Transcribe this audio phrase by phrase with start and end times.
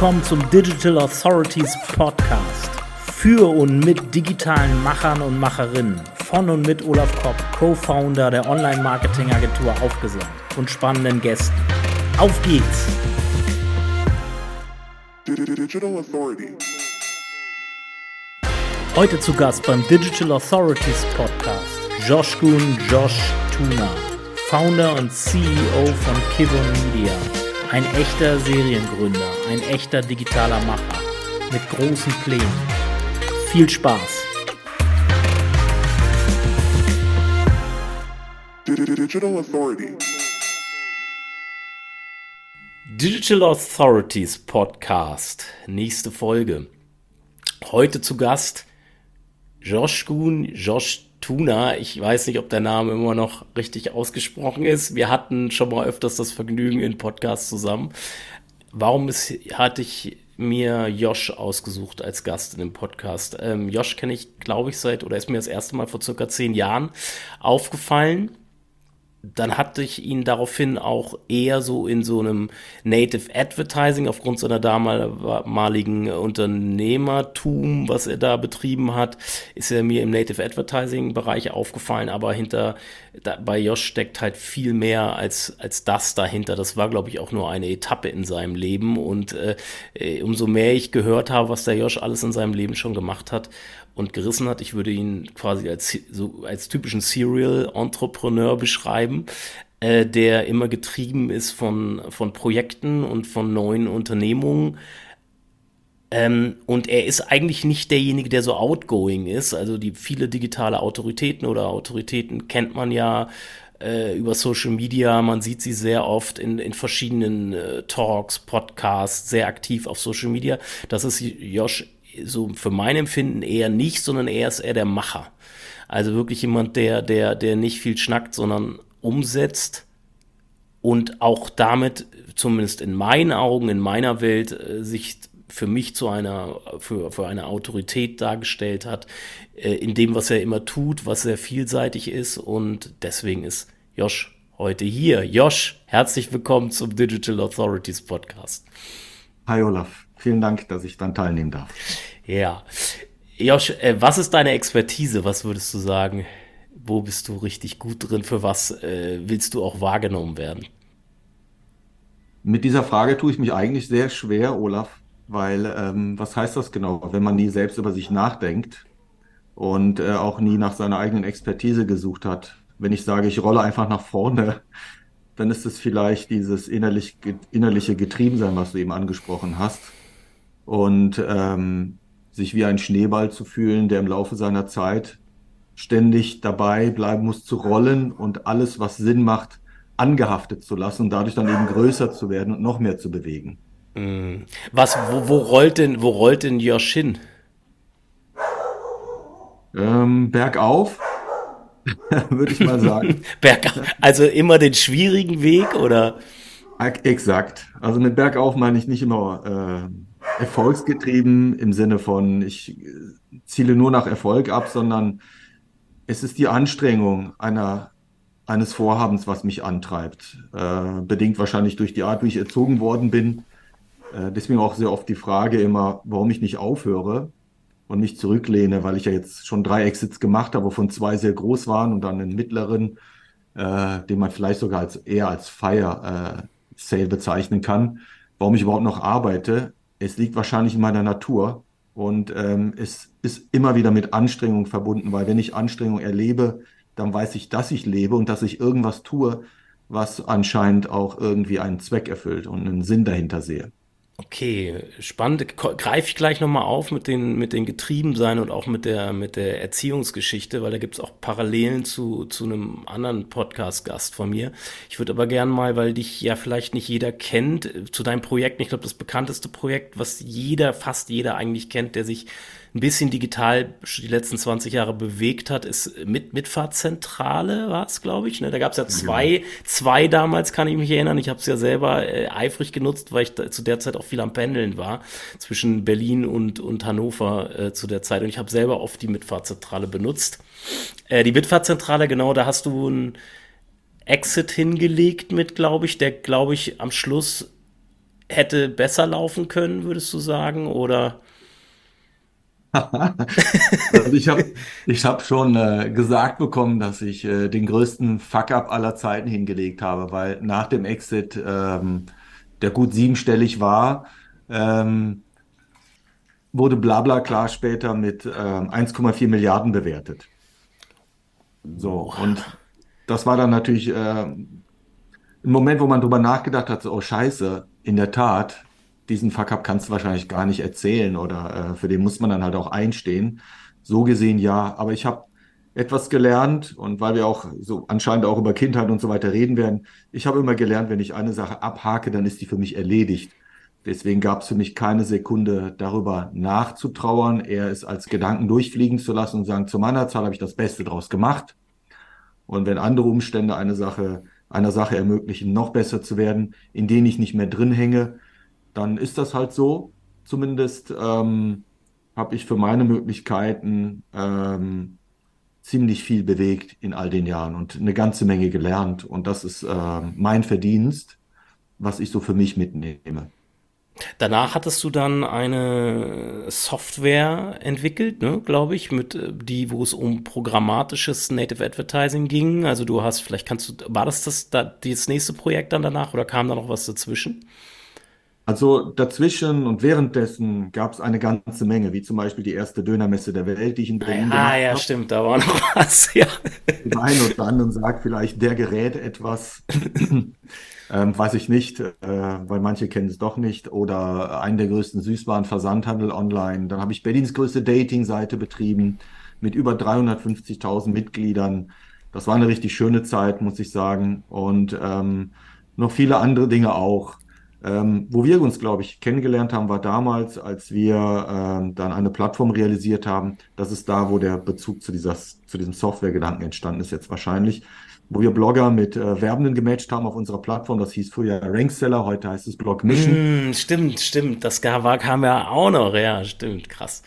[0.00, 2.70] willkommen zum Digital Authorities Podcast.
[3.12, 6.00] Für und mit digitalen Machern und Macherinnen.
[6.24, 11.54] Von und mit Olaf Kopp, Co-Founder der Online-Marketing-Agentur Aufgesagt und spannenden Gästen.
[12.16, 12.86] Auf geht's!
[15.26, 16.54] Digital Authority.
[18.96, 23.20] Heute zu Gast beim Digital Authorities Podcast Josh Gun Josh
[23.54, 23.90] Tuna,
[24.48, 27.12] Founder und CEO von Kivon Media.
[27.72, 31.00] Ein echter Seriengründer, ein echter digitaler Macher
[31.52, 32.42] mit großen Plänen.
[33.52, 34.24] Viel Spaß!
[38.66, 39.96] Digital Authority.
[42.88, 46.66] Digital Authorities Podcast, nächste Folge.
[47.70, 48.66] Heute zu Gast
[49.60, 51.76] Josh Kuhn, Josh Tuna.
[51.76, 54.94] Ich weiß nicht, ob der Name immer noch richtig ausgesprochen ist.
[54.94, 57.92] Wir hatten schon mal öfters das Vergnügen in Podcasts zusammen.
[58.72, 63.36] Warum ist, hatte ich mir Josh ausgesucht als Gast in dem Podcast?
[63.40, 66.28] Ähm, Josh kenne ich, glaube ich, seit, oder ist mir das erste Mal vor circa
[66.28, 66.90] zehn Jahren
[67.40, 68.30] aufgefallen
[69.22, 72.48] dann hatte ich ihn daraufhin auch eher so in so einem
[72.84, 79.18] Native Advertising aufgrund seiner damaligen Unternehmertum, was er da betrieben hat,
[79.54, 82.76] ist er mir im Native Advertising Bereich aufgefallen, aber hinter
[83.22, 86.56] da, bei Josh steckt halt viel mehr als als das dahinter.
[86.56, 89.56] Das war glaube ich auch nur eine Etappe in seinem Leben und äh,
[89.94, 93.32] äh umso mehr ich gehört habe, was der Josh alles in seinem Leben schon gemacht
[93.32, 93.50] hat,
[93.94, 94.60] und gerissen hat.
[94.60, 99.26] Ich würde ihn quasi als, so, als typischen Serial-Entrepreneur beschreiben,
[99.80, 104.78] äh, der immer getrieben ist von, von Projekten und von neuen Unternehmungen.
[106.10, 109.54] Ähm, und er ist eigentlich nicht derjenige, der so outgoing ist.
[109.54, 113.28] Also die viele digitale Autoritäten oder Autoritäten kennt man ja
[113.80, 115.22] äh, über Social Media.
[115.22, 120.30] Man sieht sie sehr oft in, in verschiedenen äh, Talks, Podcasts, sehr aktiv auf Social
[120.30, 120.58] Media.
[120.88, 121.86] Das ist Josh
[122.24, 125.30] so für mein Empfinden eher nicht, sondern er ist eher der Macher.
[125.88, 129.86] Also wirklich jemand, der, der, der nicht viel schnackt, sondern umsetzt
[130.82, 136.08] und auch damit, zumindest in meinen Augen, in meiner Welt, äh, sich für mich zu
[136.08, 139.06] einer, für, für eine Autorität dargestellt hat,
[139.56, 144.36] äh, in dem, was er immer tut, was sehr vielseitig ist und deswegen ist Josh
[144.58, 145.24] heute hier.
[145.24, 148.66] Josh, herzlich willkommen zum Digital Authorities Podcast.
[149.46, 150.09] Hi Olaf.
[150.20, 151.70] Vielen Dank, dass ich dann teilnehmen darf.
[152.26, 152.62] Ja.
[153.38, 155.24] Josh, äh, was ist deine Expertise?
[155.24, 156.26] Was würdest du sagen?
[156.74, 158.22] Wo bist du richtig gut drin?
[158.22, 160.66] Für was äh, willst du auch wahrgenommen werden?
[162.42, 166.70] Mit dieser Frage tue ich mich eigentlich sehr schwer, Olaf, weil ähm, was heißt das
[166.70, 168.84] genau, wenn man nie selbst über sich nachdenkt
[169.54, 172.56] und äh, auch nie nach seiner eigenen Expertise gesucht hat?
[172.78, 174.60] Wenn ich sage, ich rolle einfach nach vorne,
[175.36, 177.16] dann ist es vielleicht dieses innerlich,
[177.52, 179.80] innerliche Getriebensein, was du eben angesprochen hast
[180.70, 181.98] und ähm,
[182.30, 185.18] sich wie ein Schneeball zu fühlen, der im Laufe seiner Zeit
[185.74, 189.58] ständig dabei bleiben muss zu rollen und alles, was Sinn macht,
[189.96, 193.58] angehaftet zu lassen und dadurch dann eben größer zu werden und noch mehr zu bewegen.
[193.96, 194.44] Mm.
[194.70, 197.18] Was, wo, wo rollt denn, wo rollt denn Josh hin?
[199.76, 201.00] Ähm, bergauf,
[202.30, 203.22] würde ich mal sagen.
[203.40, 206.20] bergauf, also immer den schwierigen Weg oder?
[206.78, 207.66] Exakt.
[207.80, 210.09] Also mit bergauf meine ich nicht immer äh,
[210.40, 212.76] erfolgsgetrieben im Sinne von, ich
[213.44, 215.20] ziele nur nach Erfolg ab, sondern
[216.06, 217.90] es ist die Anstrengung einer,
[218.46, 220.38] eines Vorhabens, was mich antreibt.
[220.52, 223.44] Äh, bedingt wahrscheinlich durch die Art, wie ich erzogen worden bin.
[224.12, 227.30] Äh, deswegen auch sehr oft die Frage immer, warum ich nicht aufhöre
[227.86, 231.32] und nicht zurücklehne, weil ich ja jetzt schon drei Exits gemacht habe, wovon zwei sehr
[231.32, 232.98] groß waren und dann einen mittleren,
[233.54, 236.46] äh, den man vielleicht sogar als, eher als Fire äh,
[236.76, 238.00] Sale bezeichnen kann.
[238.38, 241.64] Warum ich überhaupt noch arbeite, es liegt wahrscheinlich in meiner Natur
[241.94, 246.64] und ähm, es ist immer wieder mit Anstrengung verbunden, weil wenn ich Anstrengung erlebe,
[246.96, 249.44] dann weiß ich, dass ich lebe und dass ich irgendwas tue,
[249.88, 253.72] was anscheinend auch irgendwie einen Zweck erfüllt und einen Sinn dahinter sehe.
[254.26, 255.56] Okay, spannend.
[255.56, 259.34] Greife ich gleich nochmal auf mit den, mit den Getriebensein und auch mit der, mit
[259.34, 264.52] der Erziehungsgeschichte, weil da gibt es auch Parallelen zu, zu einem anderen Podcast-Gast von mir.
[264.90, 268.60] Ich würde aber gern mal, weil dich ja vielleicht nicht jeder kennt, zu deinem Projekt,
[268.60, 272.26] ich glaube, das bekannteste Projekt, was jeder, fast jeder eigentlich kennt, der sich
[272.72, 278.28] ein bisschen digital die letzten 20 Jahre bewegt hat, ist mit Mitfahrzentrale war es, glaube
[278.28, 278.40] ich.
[278.40, 278.52] Ne?
[278.52, 279.40] Da gab es ja zwei, ja.
[279.64, 281.18] zwei damals, kann ich mich erinnern.
[281.18, 284.04] Ich habe es ja selber äh, eifrig genutzt, weil ich da, zu der Zeit auch
[284.04, 285.02] viel am Pendeln war,
[285.38, 288.22] zwischen Berlin und, und Hannover äh, zu der Zeit.
[288.22, 290.38] Und ich habe selber oft die Mitfahrzentrale benutzt.
[291.08, 293.18] Äh, die Mitfahrzentrale, genau, da hast du ein
[294.04, 297.50] Exit hingelegt mit, glaube ich, der, glaube ich, am Schluss
[298.28, 300.68] hätte besser laufen können, würdest du sagen?
[300.68, 301.20] Oder?
[303.92, 304.44] also ich habe
[304.86, 309.82] ich hab schon äh, gesagt bekommen, dass ich äh, den größten Fuck-up aller Zeiten hingelegt
[309.82, 312.06] habe, weil nach dem Exit, ähm,
[312.62, 314.06] der gut siebenstellig war,
[314.48, 315.24] ähm,
[316.52, 320.26] wurde Blabla später mit ähm, 1,4 Milliarden bewertet.
[321.76, 322.44] So, und
[323.06, 324.62] das war dann natürlich äh, ein
[325.42, 328.64] Moment, wo man drüber nachgedacht hat, so, oh Scheiße, in der Tat,
[329.10, 332.42] diesen Fuck-up kannst du wahrscheinlich gar nicht erzählen oder äh, für den muss man dann
[332.42, 333.40] halt auch einstehen.
[333.82, 335.24] So gesehen ja, aber ich habe
[335.74, 339.56] etwas gelernt und weil wir auch so anscheinend auch über Kindheit und so weiter reden
[339.56, 342.76] werden, ich habe immer gelernt, wenn ich eine Sache abhake, dann ist die für mich
[342.76, 343.32] erledigt.
[343.86, 349.12] Deswegen gab es für mich keine Sekunde darüber nachzutrauern, eher es als Gedanken durchfliegen zu
[349.12, 351.56] lassen und sagen, zu meiner Zahl habe ich das Beste draus gemacht.
[352.46, 357.06] Und wenn andere Umstände eine Sache, einer Sache ermöglichen, noch besser zu werden, in denen
[357.06, 358.18] ich nicht mehr drin hänge,
[358.74, 359.92] dann ist das halt so.
[360.24, 361.64] Zumindest ähm,
[362.16, 364.98] habe ich für meine Möglichkeiten ähm,
[365.62, 369.04] ziemlich viel bewegt in all den Jahren und eine ganze Menge gelernt.
[369.04, 371.18] Und das ist äh, mein Verdienst,
[371.78, 373.30] was ich so für mich mitnehme.
[374.18, 379.92] Danach hattest du dann eine Software entwickelt, ne, glaube ich, mit äh, die, wo es
[379.92, 382.64] um programmatisches Native Advertising ging.
[382.64, 386.24] Also du hast, vielleicht kannst du, war das das, das nächste Projekt dann danach oder
[386.24, 387.44] kam da noch was dazwischen?
[388.50, 393.32] Also dazwischen und währenddessen gab es eine ganze Menge, wie zum Beispiel die erste Dönermesse
[393.32, 394.80] der Welt, die ich in Berlin Ah, ja, habe.
[394.80, 396.26] stimmt, da war noch was, ja.
[396.84, 399.64] Der eine oder andere sagt vielleicht, der gerät etwas.
[400.92, 403.70] Ähm, weiß ich nicht, äh, weil manche kennen es doch nicht.
[403.70, 406.66] Oder einen der größten Süßwarenversandhandel online.
[406.66, 408.98] Dann habe ich Berlins größte Dating-Seite betrieben
[409.38, 411.70] mit über 350.000 Mitgliedern.
[412.10, 414.24] Das war eine richtig schöne Zeit, muss ich sagen.
[414.28, 415.34] Und ähm,
[415.76, 417.18] noch viele andere Dinge auch.
[417.62, 420.96] Ähm, wo wir uns, glaube ich, kennengelernt haben, war damals, als wir
[421.28, 423.36] ähm, dann eine Plattform realisiert haben.
[423.56, 427.62] Das ist da, wo der Bezug zu, dieser, zu diesem Software-Gedanken entstanden ist, jetzt wahrscheinlich
[428.10, 430.78] wo wir Blogger mit äh, Werbenden gematcht haben auf unserer Plattform.
[430.78, 433.50] Das hieß früher Rankseller, heute heißt es Blog Mission.
[433.50, 434.44] Mm, stimmt, stimmt.
[434.44, 437.02] Das war, kam ja auch noch, ja, stimmt, krass.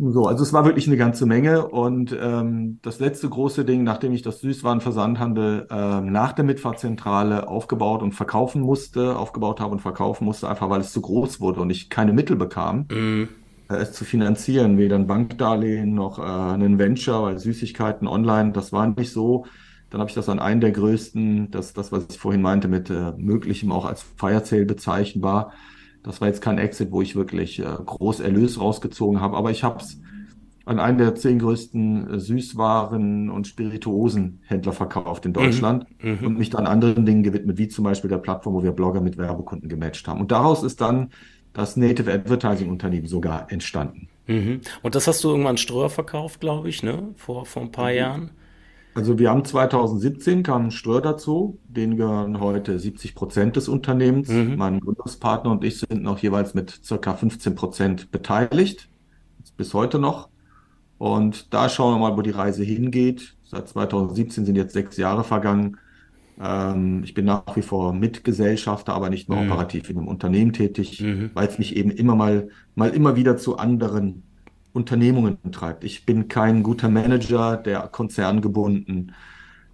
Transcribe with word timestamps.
So, 0.00 0.26
also 0.26 0.44
es 0.44 0.52
war 0.52 0.64
wirklich 0.64 0.86
eine 0.86 0.96
ganze 0.96 1.26
Menge. 1.26 1.66
Und 1.66 2.16
ähm, 2.20 2.78
das 2.82 3.00
letzte 3.00 3.28
große 3.28 3.64
Ding, 3.64 3.82
nachdem 3.82 4.12
ich 4.12 4.22
das 4.22 4.40
Süßwarenversandhandel 4.40 5.66
ähm, 5.70 6.12
nach 6.12 6.32
der 6.32 6.44
Mitfahrzentrale 6.44 7.48
aufgebaut 7.48 8.02
und 8.02 8.12
verkaufen 8.12 8.62
musste, 8.62 9.16
aufgebaut 9.16 9.60
habe 9.60 9.72
und 9.72 9.80
verkaufen 9.80 10.24
musste, 10.24 10.48
einfach 10.48 10.70
weil 10.70 10.80
es 10.80 10.92
zu 10.92 11.00
groß 11.00 11.40
wurde 11.40 11.60
und 11.60 11.70
ich 11.70 11.90
keine 11.90 12.12
Mittel 12.12 12.36
bekam, 12.36 12.86
mm. 12.90 13.28
äh, 13.70 13.74
es 13.74 13.92
zu 13.92 14.04
finanzieren, 14.04 14.78
weder 14.78 14.94
ein 14.94 15.08
Bankdarlehen 15.08 15.94
noch 15.94 16.20
äh, 16.20 16.22
einen 16.22 16.78
Venture, 16.78 17.24
weil 17.24 17.38
Süßigkeiten 17.38 18.06
online, 18.06 18.52
das 18.52 18.72
war 18.72 18.86
nicht 18.86 19.12
so 19.12 19.46
dann 19.90 20.00
habe 20.00 20.10
ich 20.10 20.14
das 20.14 20.28
an 20.28 20.38
einen 20.38 20.60
der 20.60 20.72
größten, 20.72 21.50
das, 21.50 21.72
das 21.72 21.92
was 21.92 22.06
ich 22.10 22.18
vorhin 22.18 22.42
meinte, 22.42 22.68
mit 22.68 22.90
äh, 22.90 23.12
möglichem 23.16 23.72
auch 23.72 23.86
als 23.86 24.02
Fire 24.02 24.44
Sale 24.44 24.66
bezeichnbar. 24.66 25.52
Das 26.08 26.22
war 26.22 26.28
jetzt 26.28 26.40
kein 26.40 26.56
Exit, 26.56 26.90
wo 26.90 27.02
ich 27.02 27.16
wirklich 27.16 27.58
äh, 27.58 27.64
groß 27.64 28.20
Erlös 28.20 28.58
rausgezogen 28.58 29.20
habe, 29.20 29.36
aber 29.36 29.50
ich 29.50 29.62
habe 29.62 29.80
es 29.80 30.00
an 30.64 30.80
einen 30.80 30.96
der 30.96 31.14
zehn 31.14 31.38
größten 31.38 32.14
äh, 32.14 32.16
Süßwaren- 32.18 33.28
und 33.28 33.46
Spirituosenhändler 33.46 34.72
verkauft 34.72 35.26
in 35.26 35.34
Deutschland 35.34 35.84
mhm. 36.02 36.12
mhm. 36.12 36.26
und 36.26 36.38
mich 36.38 36.48
dann 36.48 36.66
anderen 36.66 37.04
Dingen 37.04 37.22
gewidmet, 37.22 37.58
wie 37.58 37.68
zum 37.68 37.84
Beispiel 37.84 38.08
der 38.08 38.16
Plattform, 38.16 38.54
wo 38.54 38.62
wir 38.62 38.72
Blogger 38.72 39.02
mit 39.02 39.18
Werbekunden 39.18 39.68
gematcht 39.68 40.08
haben. 40.08 40.18
Und 40.18 40.32
daraus 40.32 40.62
ist 40.62 40.80
dann 40.80 41.10
das 41.52 41.76
Native 41.76 42.10
Advertising 42.10 42.70
Unternehmen 42.70 43.06
sogar 43.06 43.52
entstanden. 43.52 44.08
Mhm. 44.28 44.62
Und 44.80 44.94
das 44.94 45.08
hast 45.08 45.22
du 45.24 45.28
irgendwann 45.28 45.58
Ströer 45.58 45.90
verkauft, 45.90 46.40
glaube 46.40 46.70
ich, 46.70 46.82
ne? 46.82 47.08
Vor, 47.16 47.44
vor 47.44 47.60
ein 47.60 47.70
paar 47.70 47.90
mhm. 47.90 47.96
Jahren. 47.96 48.30
Also 48.98 49.16
wir 49.16 49.30
haben 49.30 49.44
2017 49.44 50.42
kam 50.42 50.72
Ströer 50.72 51.00
dazu, 51.00 51.60
den 51.68 51.96
gehören 51.96 52.40
heute 52.40 52.80
70 52.80 53.14
Prozent 53.14 53.54
des 53.54 53.68
Unternehmens. 53.68 54.28
Mhm. 54.28 54.56
Mein 54.56 54.80
Gründungspartner 54.80 55.52
und 55.52 55.62
ich 55.62 55.78
sind 55.78 56.02
noch 56.02 56.18
jeweils 56.18 56.52
mit 56.52 56.80
circa 56.82 57.14
15 57.14 57.54
Prozent 57.54 58.10
beteiligt, 58.10 58.88
bis 59.56 59.72
heute 59.72 60.00
noch. 60.00 60.30
Und 60.98 61.54
da 61.54 61.68
schauen 61.68 61.94
wir 61.94 62.00
mal, 62.00 62.16
wo 62.16 62.22
die 62.22 62.30
Reise 62.30 62.64
hingeht. 62.64 63.36
Seit 63.44 63.68
2017 63.68 64.44
sind 64.44 64.56
jetzt 64.56 64.72
sechs 64.72 64.96
Jahre 64.96 65.22
vergangen. 65.22 65.76
Ähm, 66.40 67.04
ich 67.04 67.14
bin 67.14 67.24
nach 67.24 67.54
wie 67.54 67.62
vor 67.62 67.92
Mitgesellschafter, 67.92 68.94
aber 68.94 69.10
nicht 69.10 69.28
mehr 69.28 69.40
mhm. 69.40 69.52
operativ 69.52 69.90
in 69.90 69.98
einem 69.98 70.08
Unternehmen 70.08 70.52
tätig, 70.52 71.00
mhm. 71.00 71.30
weil 71.34 71.46
es 71.46 71.56
mich 71.60 71.76
eben 71.76 71.92
immer 71.92 72.16
mal, 72.16 72.48
mal 72.74 72.90
immer 72.90 73.14
wieder 73.14 73.36
zu 73.36 73.58
anderen 73.58 74.24
Unternehmungen 74.78 75.38
treibt. 75.52 75.84
Ich 75.84 76.06
bin 76.06 76.28
kein 76.28 76.62
guter 76.62 76.88
Manager, 76.88 77.56
der 77.56 77.80
konzerngebunden 77.88 79.12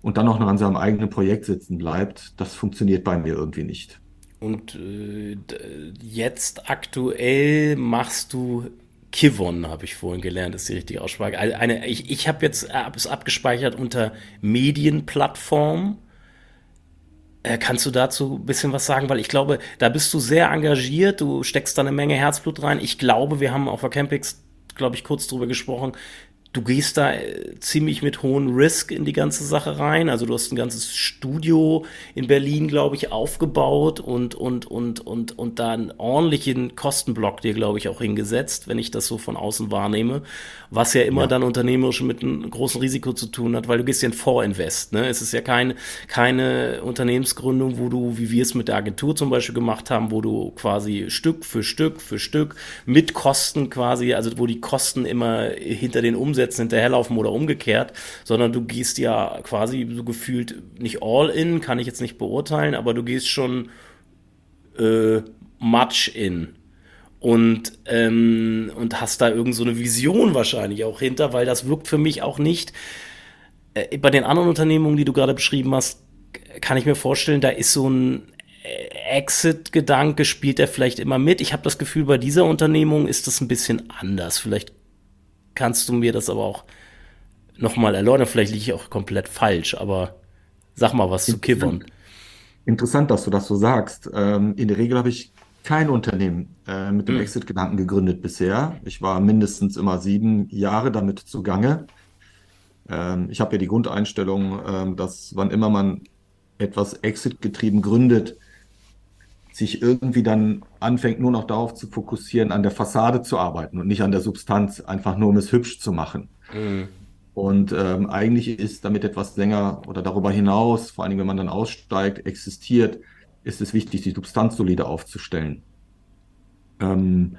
und 0.02 0.16
dann 0.16 0.28
auch 0.28 0.38
noch 0.38 0.48
an 0.48 0.58
seinem 0.58 0.76
eigenen 0.76 1.10
Projekt 1.10 1.44
sitzen 1.44 1.78
bleibt. 1.78 2.34
Das 2.40 2.54
funktioniert 2.54 3.04
bei 3.04 3.16
mir 3.16 3.34
irgendwie 3.34 3.64
nicht. 3.64 4.00
Und 4.40 4.74
äh, 4.74 5.36
jetzt 6.02 6.68
aktuell 6.68 7.76
machst 7.76 8.32
du 8.34 8.66
Kivon, 9.12 9.68
habe 9.68 9.84
ich 9.84 9.94
vorhin 9.94 10.20
gelernt, 10.20 10.54
ist 10.54 10.68
die 10.68 10.74
richtige 10.74 11.00
Aussprache. 11.00 11.38
Eine, 11.38 11.86
ich 11.86 12.10
ich 12.10 12.28
habe 12.28 12.44
jetzt 12.44 12.68
es 12.94 13.06
abgespeichert 13.06 13.76
unter 13.76 14.12
Medienplattform. 14.42 15.98
Äh, 17.42 17.58
kannst 17.58 17.86
du 17.86 17.90
dazu 17.90 18.40
ein 18.42 18.44
bisschen 18.44 18.72
was 18.72 18.84
sagen? 18.84 19.08
Weil 19.08 19.20
ich 19.20 19.28
glaube, 19.28 19.60
da 19.78 19.88
bist 19.88 20.12
du 20.12 20.18
sehr 20.18 20.50
engagiert, 20.50 21.22
du 21.22 21.42
steckst 21.44 21.78
da 21.78 21.82
eine 21.82 21.92
Menge 21.92 22.14
Herzblut 22.14 22.62
rein. 22.62 22.80
Ich 22.80 22.98
glaube, 22.98 23.40
wir 23.40 23.52
haben 23.54 23.68
auf 23.68 23.80
der 23.80 23.90
Campix 23.90 24.43
glaube 24.74 24.96
ich, 24.96 25.04
kurz 25.04 25.26
drüber 25.26 25.46
gesprochen, 25.46 25.92
du 26.54 26.62
gehst 26.62 26.96
da 26.96 27.12
äh, 27.12 27.58
ziemlich 27.58 28.00
mit 28.02 28.22
hohem 28.22 28.54
Risk 28.54 28.92
in 28.92 29.04
die 29.04 29.12
ganze 29.12 29.44
Sache 29.44 29.78
rein. 29.78 30.08
Also 30.08 30.24
du 30.24 30.32
hast 30.32 30.52
ein 30.52 30.56
ganzes 30.56 30.94
Studio 30.94 31.84
in 32.14 32.28
Berlin, 32.28 32.68
glaube 32.68 32.96
ich, 32.96 33.12
aufgebaut 33.12 34.00
und, 34.00 34.34
und, 34.34 34.64
und, 34.64 35.00
und, 35.00 35.38
und 35.38 35.58
da 35.58 35.72
einen 35.72 35.92
ordentlichen 35.98 36.76
Kostenblock 36.76 37.40
dir, 37.40 37.54
glaube 37.54 37.78
ich, 37.78 37.88
auch 37.88 38.00
hingesetzt, 38.00 38.68
wenn 38.68 38.78
ich 38.78 38.92
das 38.92 39.06
so 39.06 39.18
von 39.18 39.36
außen 39.36 39.70
wahrnehme. 39.70 40.22
Was 40.70 40.94
ja 40.94 41.02
immer 41.02 41.22
ja. 41.22 41.26
dann 41.26 41.42
unternehmerisch 41.42 42.02
mit 42.02 42.22
einem 42.22 42.48
großen 42.48 42.80
Risiko 42.80 43.12
zu 43.12 43.26
tun 43.26 43.56
hat, 43.56 43.68
weil 43.68 43.78
du 43.78 43.84
gehst 43.84 44.02
ja 44.02 44.08
in 44.08 44.12
Vorinvest. 44.12 44.92
Ne? 44.92 45.08
Es 45.08 45.22
ist 45.22 45.32
ja 45.32 45.40
kein, 45.40 45.74
keine 46.06 46.82
Unternehmensgründung, 46.82 47.78
wo 47.78 47.88
du, 47.88 48.16
wie 48.16 48.30
wir 48.30 48.42
es 48.42 48.54
mit 48.54 48.68
der 48.68 48.76
Agentur 48.76 49.16
zum 49.16 49.28
Beispiel 49.28 49.54
gemacht 49.54 49.90
haben, 49.90 50.12
wo 50.12 50.20
du 50.20 50.52
quasi 50.52 51.06
Stück 51.08 51.44
für 51.44 51.64
Stück 51.64 52.00
für 52.00 52.20
Stück 52.20 52.54
mit 52.86 53.12
Kosten 53.12 53.70
quasi, 53.70 54.14
also 54.14 54.38
wo 54.38 54.46
die 54.46 54.60
Kosten 54.60 55.04
immer 55.04 55.48
hinter 55.48 56.00
den 56.00 56.14
Umsätzen 56.14 56.43
Umsätzen 56.44 56.62
hinterherlaufen 56.64 57.16
oder 57.16 57.32
umgekehrt, 57.32 57.92
sondern 58.24 58.52
du 58.52 58.62
gehst 58.62 58.98
ja 58.98 59.40
quasi 59.42 59.88
so 59.90 60.04
gefühlt 60.04 60.62
nicht 60.78 61.02
all 61.02 61.30
in, 61.30 61.60
kann 61.60 61.78
ich 61.78 61.86
jetzt 61.86 62.00
nicht 62.00 62.18
beurteilen, 62.18 62.74
aber 62.74 62.94
du 62.94 63.02
gehst 63.02 63.28
schon 63.28 63.70
äh, 64.78 65.20
much 65.58 66.12
in. 66.14 66.56
Und, 67.20 67.72
ähm, 67.86 68.70
und 68.76 69.00
hast 69.00 69.22
da 69.22 69.30
irgend 69.30 69.54
so 69.54 69.64
eine 69.64 69.78
Vision 69.78 70.34
wahrscheinlich 70.34 70.84
auch 70.84 71.00
hinter, 71.00 71.32
weil 71.32 71.46
das 71.46 71.66
wirkt 71.66 71.88
für 71.88 71.96
mich 71.96 72.20
auch 72.20 72.38
nicht. 72.38 72.74
Äh, 73.72 73.96
bei 73.96 74.10
den 74.10 74.24
anderen 74.24 74.50
Unternehmungen, 74.50 74.98
die 74.98 75.06
du 75.06 75.14
gerade 75.14 75.32
beschrieben 75.32 75.74
hast, 75.74 76.02
kann 76.60 76.76
ich 76.76 76.84
mir 76.84 76.94
vorstellen, 76.94 77.40
da 77.40 77.48
ist 77.48 77.72
so 77.72 77.88
ein 77.88 78.24
Exit-Gedanke 79.10 80.24
spielt 80.24 80.58
er 80.58 80.68
vielleicht 80.68 80.98
immer 80.98 81.18
mit. 81.18 81.40
Ich 81.40 81.52
habe 81.52 81.62
das 81.62 81.76
Gefühl, 81.76 82.04
bei 82.04 82.18
dieser 82.18 82.44
Unternehmung 82.44 83.06
ist 83.06 83.26
das 83.26 83.40
ein 83.40 83.48
bisschen 83.48 83.90
anders. 83.90 84.38
Vielleicht 84.38 84.72
kannst 85.54 85.88
du 85.88 85.92
mir 85.92 86.12
das 86.12 86.28
aber 86.30 86.44
auch 86.44 86.64
nochmal 87.56 87.94
erläutern. 87.94 88.26
Vielleicht 88.26 88.52
liege 88.52 88.62
ich 88.62 88.72
auch 88.72 88.90
komplett 88.90 89.28
falsch, 89.28 89.74
aber 89.74 90.16
sag 90.74 90.92
mal 90.92 91.10
was 91.10 91.26
zu 91.26 91.38
Kivon. 91.38 91.84
Interessant, 92.66 93.10
dass 93.10 93.24
du 93.24 93.30
das 93.30 93.46
so 93.46 93.56
sagst. 93.56 94.10
Ähm, 94.12 94.54
in 94.56 94.68
der 94.68 94.78
Regel 94.78 94.96
habe 94.96 95.10
ich 95.10 95.32
kein 95.64 95.88
Unternehmen 95.88 96.54
äh, 96.66 96.90
mit 96.92 97.08
dem 97.08 97.16
hm. 97.16 97.22
Exit-Gedanken 97.22 97.76
gegründet 97.76 98.22
bisher. 98.22 98.80
Ich 98.84 99.00
war 99.02 99.20
mindestens 99.20 99.76
immer 99.76 99.98
sieben 99.98 100.48
Jahre 100.50 100.92
damit 100.92 101.18
zugange. 101.18 101.86
Ähm, 102.88 103.28
ich 103.30 103.40
habe 103.40 103.52
ja 103.52 103.58
die 103.58 103.66
Grundeinstellung, 103.66 104.60
ähm, 104.66 104.96
dass 104.96 105.34
wann 105.36 105.50
immer 105.50 105.70
man 105.70 106.02
etwas 106.58 106.94
Exit-getrieben 106.94 107.82
gründet, 107.82 108.36
sich 109.54 109.80
irgendwie 109.80 110.24
dann 110.24 110.64
anfängt, 110.80 111.20
nur 111.20 111.30
noch 111.30 111.44
darauf 111.44 111.74
zu 111.74 111.86
fokussieren, 111.86 112.50
an 112.50 112.64
der 112.64 112.72
Fassade 112.72 113.22
zu 113.22 113.38
arbeiten 113.38 113.78
und 113.78 113.86
nicht 113.86 114.02
an 114.02 114.10
der 114.10 114.20
Substanz, 114.20 114.80
einfach 114.80 115.16
nur 115.16 115.28
um 115.28 115.36
es 115.36 115.52
hübsch 115.52 115.78
zu 115.78 115.92
machen. 115.92 116.28
Mhm. 116.52 116.88
Und 117.34 117.72
ähm, 117.72 118.10
eigentlich 118.10 118.48
ist 118.48 118.84
damit 118.84 119.04
etwas 119.04 119.36
länger 119.36 119.82
oder 119.86 120.02
darüber 120.02 120.32
hinaus, 120.32 120.90
vor 120.90 121.04
allem 121.04 121.18
wenn 121.18 121.26
man 121.26 121.36
dann 121.36 121.48
aussteigt, 121.48 122.26
existiert, 122.26 122.98
ist 123.44 123.60
es 123.60 123.72
wichtig, 123.74 124.02
die 124.02 124.10
Substanz 124.10 124.56
solide 124.56 124.86
aufzustellen. 124.86 125.62
Ähm, 126.80 127.36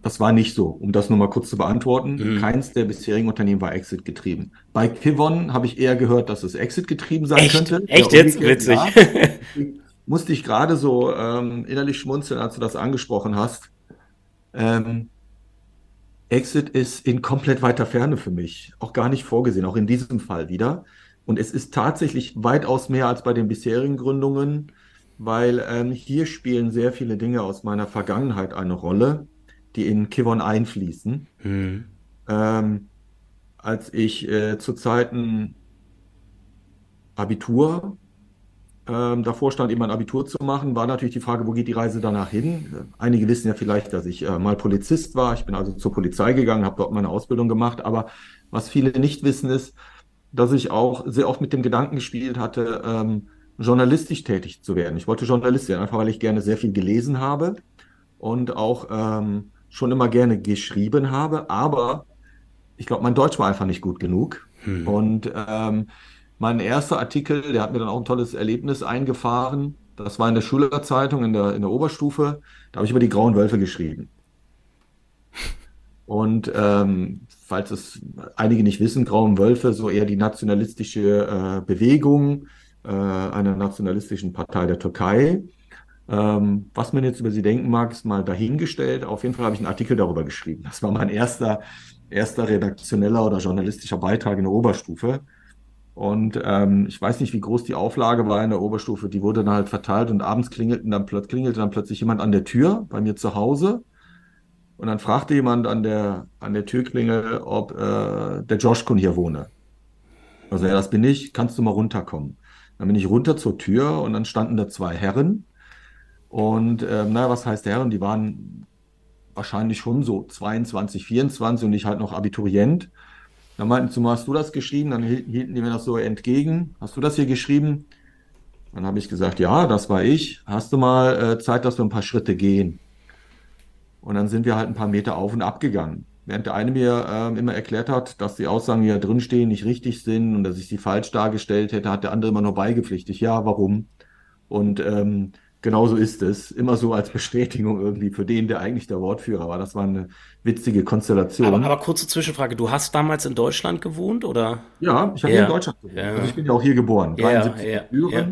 das 0.00 0.20
war 0.20 0.32
nicht 0.32 0.54
so, 0.54 0.68
um 0.68 0.92
das 0.92 1.10
nur 1.10 1.18
mal 1.18 1.28
kurz 1.28 1.50
zu 1.50 1.58
beantworten. 1.58 2.16
Mhm. 2.16 2.40
Keins 2.40 2.72
der 2.72 2.86
bisherigen 2.86 3.28
Unternehmen 3.28 3.60
war 3.60 3.74
Exit 3.74 4.06
getrieben. 4.06 4.52
Bei 4.72 4.88
Kivon 4.88 5.52
habe 5.52 5.66
ich 5.66 5.78
eher 5.78 5.96
gehört, 5.96 6.30
dass 6.30 6.44
es 6.44 6.54
Exit 6.54 6.88
getrieben 6.88 7.26
sein 7.26 7.40
Echt? 7.40 7.52
könnte. 7.52 7.82
Echt 7.88 8.12
ja, 8.12 8.20
jetzt? 8.20 8.40
Witzig. 8.40 8.76
Ja, 8.76 8.86
musste 10.08 10.32
ich 10.32 10.42
gerade 10.42 10.76
so 10.76 11.14
ähm, 11.14 11.64
innerlich 11.66 11.98
schmunzeln, 11.98 12.40
als 12.40 12.54
du 12.54 12.60
das 12.60 12.76
angesprochen 12.76 13.36
hast. 13.36 13.70
Ähm, 14.52 15.10
Exit 16.28 16.68
ist 16.68 17.06
in 17.06 17.22
komplett 17.22 17.62
weiter 17.62 17.86
Ferne 17.86 18.16
für 18.16 18.30
mich. 18.30 18.72
Auch 18.80 18.92
gar 18.92 19.08
nicht 19.08 19.24
vorgesehen, 19.24 19.64
auch 19.64 19.76
in 19.76 19.86
diesem 19.86 20.20
Fall 20.20 20.48
wieder. 20.48 20.84
Und 21.24 21.38
es 21.38 21.52
ist 21.52 21.72
tatsächlich 21.72 22.34
weitaus 22.36 22.88
mehr 22.88 23.06
als 23.06 23.22
bei 23.22 23.32
den 23.32 23.48
bisherigen 23.48 23.96
Gründungen, 23.96 24.72
weil 25.18 25.64
ähm, 25.68 25.92
hier 25.92 26.26
spielen 26.26 26.70
sehr 26.70 26.92
viele 26.92 27.16
Dinge 27.16 27.42
aus 27.42 27.62
meiner 27.62 27.86
Vergangenheit 27.86 28.52
eine 28.52 28.74
Rolle 28.74 29.26
die 29.78 29.86
in 29.86 30.10
Kivon 30.10 30.40
einfließen. 30.40 31.28
Mhm. 31.42 31.84
Ähm, 32.28 32.88
als 33.56 33.92
ich 33.94 34.28
äh, 34.28 34.58
zu 34.58 34.72
Zeiten 34.72 35.54
Abitur 37.14 37.96
ähm, 38.88 39.22
davor 39.22 39.52
stand, 39.52 39.70
eben 39.70 39.82
ein 39.82 39.90
Abitur 39.90 40.26
zu 40.26 40.42
machen, 40.42 40.74
war 40.74 40.86
natürlich 40.86 41.14
die 41.14 41.20
Frage, 41.20 41.46
wo 41.46 41.52
geht 41.52 41.68
die 41.68 41.72
Reise 41.72 42.00
danach 42.00 42.30
hin? 42.30 42.88
Einige 42.98 43.28
wissen 43.28 43.48
ja 43.48 43.54
vielleicht, 43.54 43.92
dass 43.92 44.06
ich 44.06 44.24
äh, 44.24 44.38
mal 44.38 44.56
Polizist 44.56 45.14
war. 45.14 45.34
Ich 45.34 45.44
bin 45.44 45.54
also 45.54 45.72
zur 45.72 45.92
Polizei 45.92 46.32
gegangen, 46.32 46.64
habe 46.64 46.76
dort 46.76 46.92
meine 46.92 47.08
Ausbildung 47.08 47.48
gemacht. 47.48 47.84
Aber 47.84 48.06
was 48.50 48.68
viele 48.68 48.98
nicht 48.98 49.22
wissen, 49.24 49.50
ist, 49.50 49.74
dass 50.32 50.52
ich 50.52 50.70
auch 50.70 51.04
sehr 51.06 51.28
oft 51.28 51.40
mit 51.40 51.52
dem 51.52 51.62
Gedanken 51.62 51.96
gespielt 51.96 52.38
hatte, 52.38 52.82
ähm, 52.84 53.28
journalistisch 53.58 54.24
tätig 54.24 54.62
zu 54.62 54.76
werden. 54.76 54.96
Ich 54.96 55.06
wollte 55.06 55.24
Journalist 55.24 55.68
werden, 55.68 55.82
einfach 55.82 55.98
weil 55.98 56.08
ich 56.08 56.20
gerne 56.20 56.40
sehr 56.40 56.56
viel 56.56 56.72
gelesen 56.72 57.18
habe 57.18 57.56
und 58.18 58.56
auch 58.56 58.88
ähm, 58.90 59.50
schon 59.68 59.92
immer 59.92 60.08
gerne 60.08 60.40
geschrieben 60.40 61.10
habe, 61.10 61.50
aber 61.50 62.06
ich 62.76 62.86
glaube, 62.86 63.02
mein 63.02 63.14
Deutsch 63.14 63.38
war 63.38 63.48
einfach 63.48 63.66
nicht 63.66 63.80
gut 63.80 64.00
genug. 64.00 64.48
Hm. 64.64 64.88
Und 64.88 65.32
ähm, 65.34 65.88
mein 66.38 66.60
erster 66.60 66.98
Artikel, 66.98 67.52
der 67.52 67.62
hat 67.62 67.72
mir 67.72 67.80
dann 67.80 67.88
auch 67.88 67.98
ein 67.98 68.04
tolles 68.04 68.34
Erlebnis 68.34 68.82
eingefahren. 68.82 69.74
Das 69.96 70.18
war 70.18 70.28
in 70.28 70.34
der 70.34 70.42
Schülerzeitung 70.42 71.24
in 71.24 71.32
der, 71.32 71.54
in 71.54 71.62
der 71.62 71.70
Oberstufe. 71.70 72.40
Da 72.72 72.78
habe 72.78 72.84
ich 72.84 72.90
über 72.90 73.00
die 73.00 73.08
grauen 73.08 73.34
Wölfe 73.34 73.58
geschrieben. 73.58 74.10
Und 76.06 76.50
ähm, 76.54 77.26
falls 77.44 77.70
es 77.70 78.00
einige 78.36 78.62
nicht 78.62 78.80
wissen, 78.80 79.04
Grauen 79.04 79.36
Wölfe, 79.36 79.74
so 79.74 79.90
eher 79.90 80.06
die 80.06 80.16
nationalistische 80.16 81.26
äh, 81.26 81.60
Bewegung 81.66 82.46
äh, 82.84 82.88
einer 82.88 83.56
nationalistischen 83.56 84.32
Partei 84.32 84.66
der 84.66 84.78
Türkei. 84.78 85.42
Ähm, 86.08 86.70
was 86.72 86.94
man 86.94 87.04
jetzt 87.04 87.20
über 87.20 87.30
sie 87.30 87.42
denken 87.42 87.68
mag, 87.68 87.92
ist 87.92 88.06
mal 88.06 88.24
dahingestellt. 88.24 89.04
Auf 89.04 89.22
jeden 89.22 89.34
Fall 89.34 89.44
habe 89.44 89.54
ich 89.54 89.60
einen 89.60 89.66
Artikel 89.66 89.96
darüber 89.96 90.24
geschrieben. 90.24 90.62
Das 90.62 90.82
war 90.82 90.90
mein 90.90 91.10
erster, 91.10 91.60
erster 92.08 92.48
redaktioneller 92.48 93.26
oder 93.26 93.38
journalistischer 93.38 93.98
Beitrag 93.98 94.38
in 94.38 94.44
der 94.44 94.52
Oberstufe. 94.52 95.20
Und 95.98 96.40
ähm, 96.44 96.86
ich 96.86 97.02
weiß 97.02 97.18
nicht, 97.18 97.32
wie 97.32 97.40
groß 97.40 97.64
die 97.64 97.74
Auflage 97.74 98.28
war 98.28 98.44
in 98.44 98.50
der 98.50 98.62
Oberstufe. 98.62 99.08
Die 99.08 99.20
wurde 99.20 99.42
dann 99.42 99.52
halt 99.52 99.68
verteilt 99.68 100.12
und 100.12 100.22
abends 100.22 100.48
klingelten 100.48 100.92
dann, 100.92 101.06
klingelte 101.06 101.58
dann 101.58 101.70
plötzlich 101.70 101.98
jemand 101.98 102.20
an 102.20 102.30
der 102.30 102.44
Tür 102.44 102.86
bei 102.88 103.00
mir 103.00 103.16
zu 103.16 103.34
Hause. 103.34 103.82
Und 104.76 104.86
dann 104.86 105.00
fragte 105.00 105.34
jemand 105.34 105.66
an 105.66 105.82
der, 105.82 106.28
an 106.38 106.54
der 106.54 106.66
Türklingel, 106.66 107.38
ob 107.38 107.72
äh, 107.72 108.44
der 108.44 108.58
Joshkun 108.58 108.96
hier 108.96 109.16
wohne. 109.16 109.48
Also 110.52 110.68
ja, 110.68 110.72
das 110.72 110.88
bin 110.88 111.02
ich, 111.02 111.32
kannst 111.32 111.58
du 111.58 111.62
mal 111.62 111.72
runterkommen. 111.72 112.36
Dann 112.78 112.86
bin 112.86 112.96
ich 112.96 113.10
runter 113.10 113.36
zur 113.36 113.58
Tür 113.58 114.00
und 114.00 114.12
dann 114.12 114.24
standen 114.24 114.56
da 114.56 114.68
zwei 114.68 114.94
Herren 114.94 115.46
und 116.28 116.86
ähm, 116.88 117.12
naja, 117.12 117.28
was 117.28 117.44
heißt 117.44 117.66
der? 117.66 117.80
Und 117.80 117.90
die 117.90 118.00
waren 118.00 118.66
wahrscheinlich 119.34 119.78
schon 119.78 120.04
so 120.04 120.22
22, 120.22 121.04
24 121.04 121.66
und 121.66 121.72
ich 121.72 121.86
halt 121.86 121.98
noch 121.98 122.12
Abiturient. 122.12 122.88
Dann 123.58 123.66
meinten 123.66 123.90
sie, 123.90 124.00
hast 124.08 124.28
du 124.28 124.32
das 124.32 124.52
geschrieben? 124.52 124.92
Dann 124.92 125.02
hielten 125.02 125.52
die 125.52 125.60
mir 125.60 125.70
das 125.70 125.84
so 125.84 125.96
entgegen. 125.96 126.76
Hast 126.80 126.96
du 126.96 127.00
das 127.00 127.16
hier 127.16 127.26
geschrieben? 127.26 127.86
Dann 128.72 128.86
habe 128.86 129.00
ich 129.00 129.08
gesagt, 129.08 129.40
ja, 129.40 129.66
das 129.66 129.90
war 129.90 130.04
ich. 130.04 130.40
Hast 130.46 130.72
du 130.72 130.78
mal 130.78 131.32
äh, 131.32 131.38
Zeit, 131.40 131.64
dass 131.64 131.76
wir 131.76 131.84
ein 131.84 131.88
paar 131.88 132.02
Schritte 132.02 132.36
gehen? 132.36 132.78
Und 134.00 134.14
dann 134.14 134.28
sind 134.28 134.46
wir 134.46 134.54
halt 134.54 134.68
ein 134.68 134.74
paar 134.74 134.86
Meter 134.86 135.16
auf 135.16 135.32
und 135.32 135.42
ab 135.42 135.58
gegangen. 135.58 136.06
Während 136.24 136.46
der 136.46 136.54
eine 136.54 136.70
mir 136.70 137.04
äh, 137.08 137.36
immer 137.36 137.52
erklärt 137.52 137.88
hat, 137.88 138.20
dass 138.20 138.36
die 138.36 138.46
Aussagen, 138.46 138.82
die 138.82 138.88
da 138.88 138.98
drinstehen, 138.98 139.48
nicht 139.48 139.64
richtig 139.64 140.04
sind 140.04 140.36
und 140.36 140.44
dass 140.44 140.56
ich 140.56 140.68
sie 140.68 140.78
falsch 140.78 141.10
dargestellt 141.10 141.72
hätte, 141.72 141.90
hat 141.90 142.04
der 142.04 142.12
andere 142.12 142.30
immer 142.30 142.42
nur 142.42 142.54
beigepflichtig. 142.54 143.18
Ja, 143.20 143.44
warum? 143.44 143.88
Und 144.48 144.78
ähm, 144.78 145.32
Genauso 145.60 145.96
ist 145.96 146.22
es. 146.22 146.52
Immer 146.52 146.76
so 146.76 146.92
als 146.92 147.10
Bestätigung 147.10 147.80
irgendwie 147.80 148.10
für 148.10 148.24
den, 148.24 148.46
der 148.46 148.60
eigentlich 148.60 148.86
der 148.86 149.00
Wortführer 149.00 149.48
war. 149.48 149.58
Das 149.58 149.74
war 149.74 149.82
eine 149.82 150.08
witzige 150.44 150.84
Konstellation. 150.84 151.48
Aber, 151.48 151.64
aber 151.64 151.78
kurze 151.78 152.06
Zwischenfrage. 152.06 152.54
Du 152.54 152.70
hast 152.70 152.94
damals 152.94 153.26
in 153.26 153.34
Deutschland 153.34 153.80
gewohnt, 153.80 154.24
oder? 154.24 154.62
Ja, 154.78 155.12
ich 155.16 155.24
habe 155.24 155.32
ja. 155.32 155.38
hier 155.38 155.42
in 155.42 155.52
Deutschland 155.52 155.80
gewohnt. 155.80 155.98
Ja. 155.98 156.10
Also 156.12 156.24
ich 156.24 156.34
bin 156.34 156.46
ja 156.46 156.52
auch 156.52 156.62
hier 156.62 156.74
geboren. 156.74 157.16
73 157.16 157.66
ja, 157.66 157.82
ja, 157.90 158.28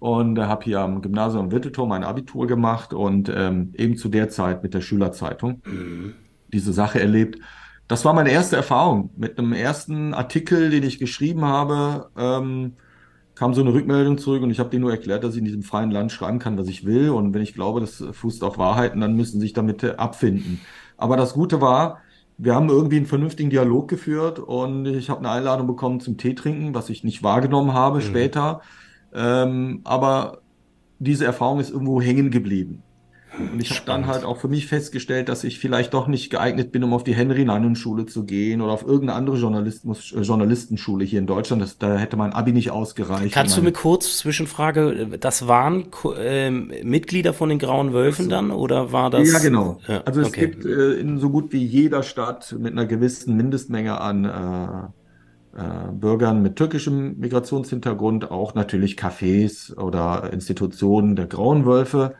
Und 0.00 0.38
äh, 0.38 0.42
habe 0.42 0.64
hier 0.64 0.80
am 0.80 1.00
Gymnasium 1.00 1.50
Wittelturm 1.50 1.88
mein 1.88 2.04
Abitur 2.04 2.46
gemacht 2.46 2.92
und 2.92 3.32
ähm, 3.34 3.72
eben 3.76 3.96
zu 3.96 4.10
der 4.10 4.28
Zeit 4.28 4.62
mit 4.62 4.74
der 4.74 4.82
Schülerzeitung 4.82 5.62
mhm. 5.64 6.12
diese 6.52 6.74
Sache 6.74 7.00
erlebt. 7.00 7.38
Das 7.88 8.04
war 8.04 8.12
meine 8.12 8.30
erste 8.30 8.56
Erfahrung 8.56 9.10
mit 9.16 9.38
einem 9.38 9.54
ersten 9.54 10.12
Artikel, 10.12 10.68
den 10.68 10.82
ich 10.82 10.98
geschrieben 10.98 11.44
habe. 11.46 12.10
Ähm, 12.18 12.74
kam 13.40 13.54
so 13.54 13.62
eine 13.62 13.72
Rückmeldung 13.72 14.18
zurück 14.18 14.42
und 14.42 14.50
ich 14.50 14.58
habe 14.58 14.68
denen 14.68 14.82
nur 14.82 14.90
erklärt, 14.90 15.24
dass 15.24 15.32
ich 15.32 15.38
in 15.38 15.46
diesem 15.46 15.62
freien 15.62 15.90
Land 15.90 16.12
schreiben 16.12 16.38
kann, 16.38 16.58
was 16.58 16.68
ich 16.68 16.84
will. 16.84 17.08
Und 17.08 17.32
wenn 17.32 17.40
ich 17.40 17.54
glaube, 17.54 17.80
das 17.80 18.04
fußt 18.12 18.44
auf 18.44 18.58
Wahrheiten, 18.58 19.00
dann 19.00 19.16
müssen 19.16 19.40
sie 19.40 19.46
sich 19.46 19.54
damit 19.54 19.82
abfinden. 19.98 20.60
Aber 20.98 21.16
das 21.16 21.32
Gute 21.32 21.62
war, 21.62 22.02
wir 22.36 22.54
haben 22.54 22.68
irgendwie 22.68 22.98
einen 22.98 23.06
vernünftigen 23.06 23.48
Dialog 23.48 23.88
geführt 23.88 24.40
und 24.40 24.84
ich 24.84 25.08
habe 25.08 25.20
eine 25.20 25.30
Einladung 25.30 25.66
bekommen 25.66 26.00
zum 26.00 26.18
Tee 26.18 26.34
trinken, 26.34 26.74
was 26.74 26.90
ich 26.90 27.02
nicht 27.02 27.22
wahrgenommen 27.22 27.72
habe 27.72 28.00
mhm. 28.00 28.02
später. 28.02 28.60
Ähm, 29.14 29.80
aber 29.84 30.42
diese 30.98 31.24
Erfahrung 31.24 31.60
ist 31.60 31.70
irgendwo 31.70 32.02
hängen 32.02 32.30
geblieben. 32.30 32.82
Und 33.52 33.60
ich 33.60 33.70
habe 33.70 33.82
dann 33.86 34.06
halt 34.06 34.24
auch 34.24 34.38
für 34.38 34.48
mich 34.48 34.66
festgestellt, 34.66 35.28
dass 35.28 35.44
ich 35.44 35.58
vielleicht 35.58 35.94
doch 35.94 36.06
nicht 36.06 36.30
geeignet 36.30 36.72
bin, 36.72 36.84
um 36.84 36.92
auf 36.92 37.04
die 37.04 37.14
Henry-Nannen-Schule 37.14 38.06
zu 38.06 38.24
gehen 38.24 38.60
oder 38.60 38.72
auf 38.72 38.82
irgendeine 38.82 39.14
andere 39.14 39.36
Journalismus, 39.36 40.12
äh, 40.12 40.20
Journalistenschule 40.20 41.04
hier 41.04 41.18
in 41.18 41.26
Deutschland. 41.26 41.62
Das, 41.62 41.78
da 41.78 41.96
hätte 41.96 42.16
mein 42.16 42.32
Abi 42.32 42.52
nicht 42.52 42.70
ausgereicht. 42.70 43.34
Kannst 43.34 43.56
du 43.56 43.62
mir 43.62 43.72
kurz 43.72 44.18
Zwischenfrage, 44.18 45.18
das 45.18 45.48
waren 45.48 45.86
äh, 46.16 46.50
Mitglieder 46.50 47.32
von 47.32 47.48
den 47.48 47.58
Grauen 47.58 47.92
Wölfen 47.92 48.26
so. 48.26 48.30
dann 48.30 48.50
oder 48.50 48.92
war 48.92 49.10
das? 49.10 49.30
Ja, 49.30 49.38
genau. 49.38 49.80
Ja, 49.86 50.02
also 50.02 50.20
es 50.20 50.28
okay. 50.28 50.48
gibt 50.48 50.64
äh, 50.64 50.94
in 50.94 51.18
so 51.18 51.30
gut 51.30 51.52
wie 51.52 51.64
jeder 51.64 52.02
Stadt 52.02 52.54
mit 52.58 52.72
einer 52.72 52.86
gewissen 52.86 53.36
Mindestmenge 53.36 54.00
an 54.00 54.24
äh, 54.24 54.88
äh, 55.52 55.90
Bürgern 55.92 56.42
mit 56.42 56.56
türkischem 56.56 57.18
Migrationshintergrund 57.18 58.30
auch 58.30 58.54
natürlich 58.54 58.94
Cafés 58.94 59.76
oder 59.76 60.32
Institutionen 60.32 61.16
der 61.16 61.26
Grauen 61.26 61.66
Wölfe 61.66 62.14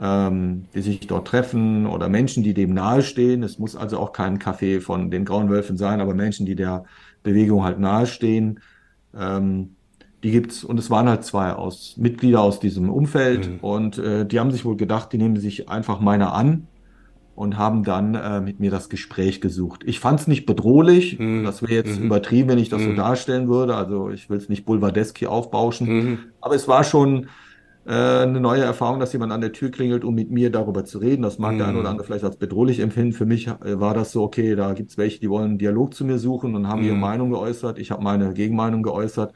ähm, 0.00 0.66
die 0.74 0.82
sich 0.82 1.00
dort 1.06 1.28
treffen 1.28 1.86
oder 1.86 2.08
Menschen, 2.08 2.42
die 2.42 2.54
dem 2.54 2.74
nahestehen. 2.74 3.42
Es 3.42 3.58
muss 3.58 3.76
also 3.76 3.98
auch 3.98 4.12
kein 4.12 4.38
Café 4.38 4.80
von 4.80 5.10
den 5.10 5.24
Grauen 5.24 5.48
Wölfen 5.50 5.76
sein, 5.76 6.00
aber 6.00 6.14
Menschen, 6.14 6.46
die 6.46 6.54
der 6.56 6.84
Bewegung 7.22 7.64
halt 7.64 7.78
nahestehen. 7.78 8.60
Ähm, 9.16 9.76
die 10.22 10.30
gibt's 10.30 10.62
und 10.64 10.78
es 10.78 10.88
waren 10.90 11.08
halt 11.08 11.24
zwei 11.24 11.52
aus 11.52 11.96
Mitglieder 11.96 12.40
aus 12.40 12.60
diesem 12.60 12.90
Umfeld 12.90 13.48
mhm. 13.48 13.58
und 13.60 13.98
äh, 13.98 14.24
die 14.24 14.38
haben 14.38 14.52
sich 14.52 14.64
wohl 14.64 14.76
gedacht, 14.76 15.12
die 15.12 15.18
nehmen 15.18 15.36
sich 15.36 15.68
einfach 15.68 16.00
meiner 16.00 16.32
an 16.32 16.68
und 17.34 17.56
haben 17.58 17.82
dann 17.82 18.14
äh, 18.14 18.40
mit 18.40 18.60
mir 18.60 18.70
das 18.70 18.88
Gespräch 18.88 19.40
gesucht. 19.40 19.82
Ich 19.84 20.00
fand 20.00 20.20
es 20.20 20.26
nicht 20.28 20.46
bedrohlich. 20.46 21.18
Mhm. 21.18 21.44
Das 21.44 21.62
wäre 21.62 21.72
jetzt 21.72 21.98
Mhm. 21.98 22.06
übertrieben, 22.06 22.48
wenn 22.50 22.58
ich 22.58 22.68
das 22.68 22.82
so 22.82 22.90
Mhm. 22.90 22.96
darstellen 22.96 23.48
würde. 23.48 23.74
Also 23.74 24.10
ich 24.10 24.28
will 24.30 24.36
es 24.38 24.48
nicht 24.48 24.64
boulevardesk 24.66 25.18
hier 25.18 25.30
aufbauschen. 25.32 25.88
Mhm. 25.88 26.18
Aber 26.40 26.54
es 26.54 26.68
war 26.68 26.84
schon 26.84 27.28
eine 27.84 28.40
neue 28.40 28.62
Erfahrung, 28.62 29.00
dass 29.00 29.12
jemand 29.12 29.32
an 29.32 29.40
der 29.40 29.52
Tür 29.52 29.70
klingelt, 29.70 30.04
um 30.04 30.14
mit 30.14 30.30
mir 30.30 30.50
darüber 30.50 30.84
zu 30.84 30.98
reden. 30.98 31.22
Das 31.22 31.38
mag 31.38 31.56
der 31.58 31.66
eine 31.66 31.78
oder 31.78 31.88
Mhm. 31.88 31.92
andere 31.92 32.06
vielleicht 32.06 32.24
als 32.24 32.36
bedrohlich 32.36 32.78
empfinden. 32.80 33.12
Für 33.12 33.26
mich 33.26 33.48
äh, 33.48 33.80
war 33.80 33.92
das 33.94 34.12
so, 34.12 34.22
okay, 34.22 34.54
da 34.54 34.72
gibt 34.74 34.90
es 34.90 34.98
welche, 34.98 35.18
die 35.20 35.28
wollen 35.28 35.44
einen 35.50 35.58
Dialog 35.58 35.92
zu 35.94 36.04
mir 36.04 36.18
suchen 36.18 36.54
und 36.54 36.68
haben 36.68 36.82
ihre 36.82 36.94
Mhm. 36.94 37.00
Meinung 37.00 37.30
geäußert. 37.30 37.78
Ich 37.78 37.90
habe 37.90 38.02
meine 38.02 38.32
Gegenmeinung 38.34 38.82
geäußert. 38.82 39.32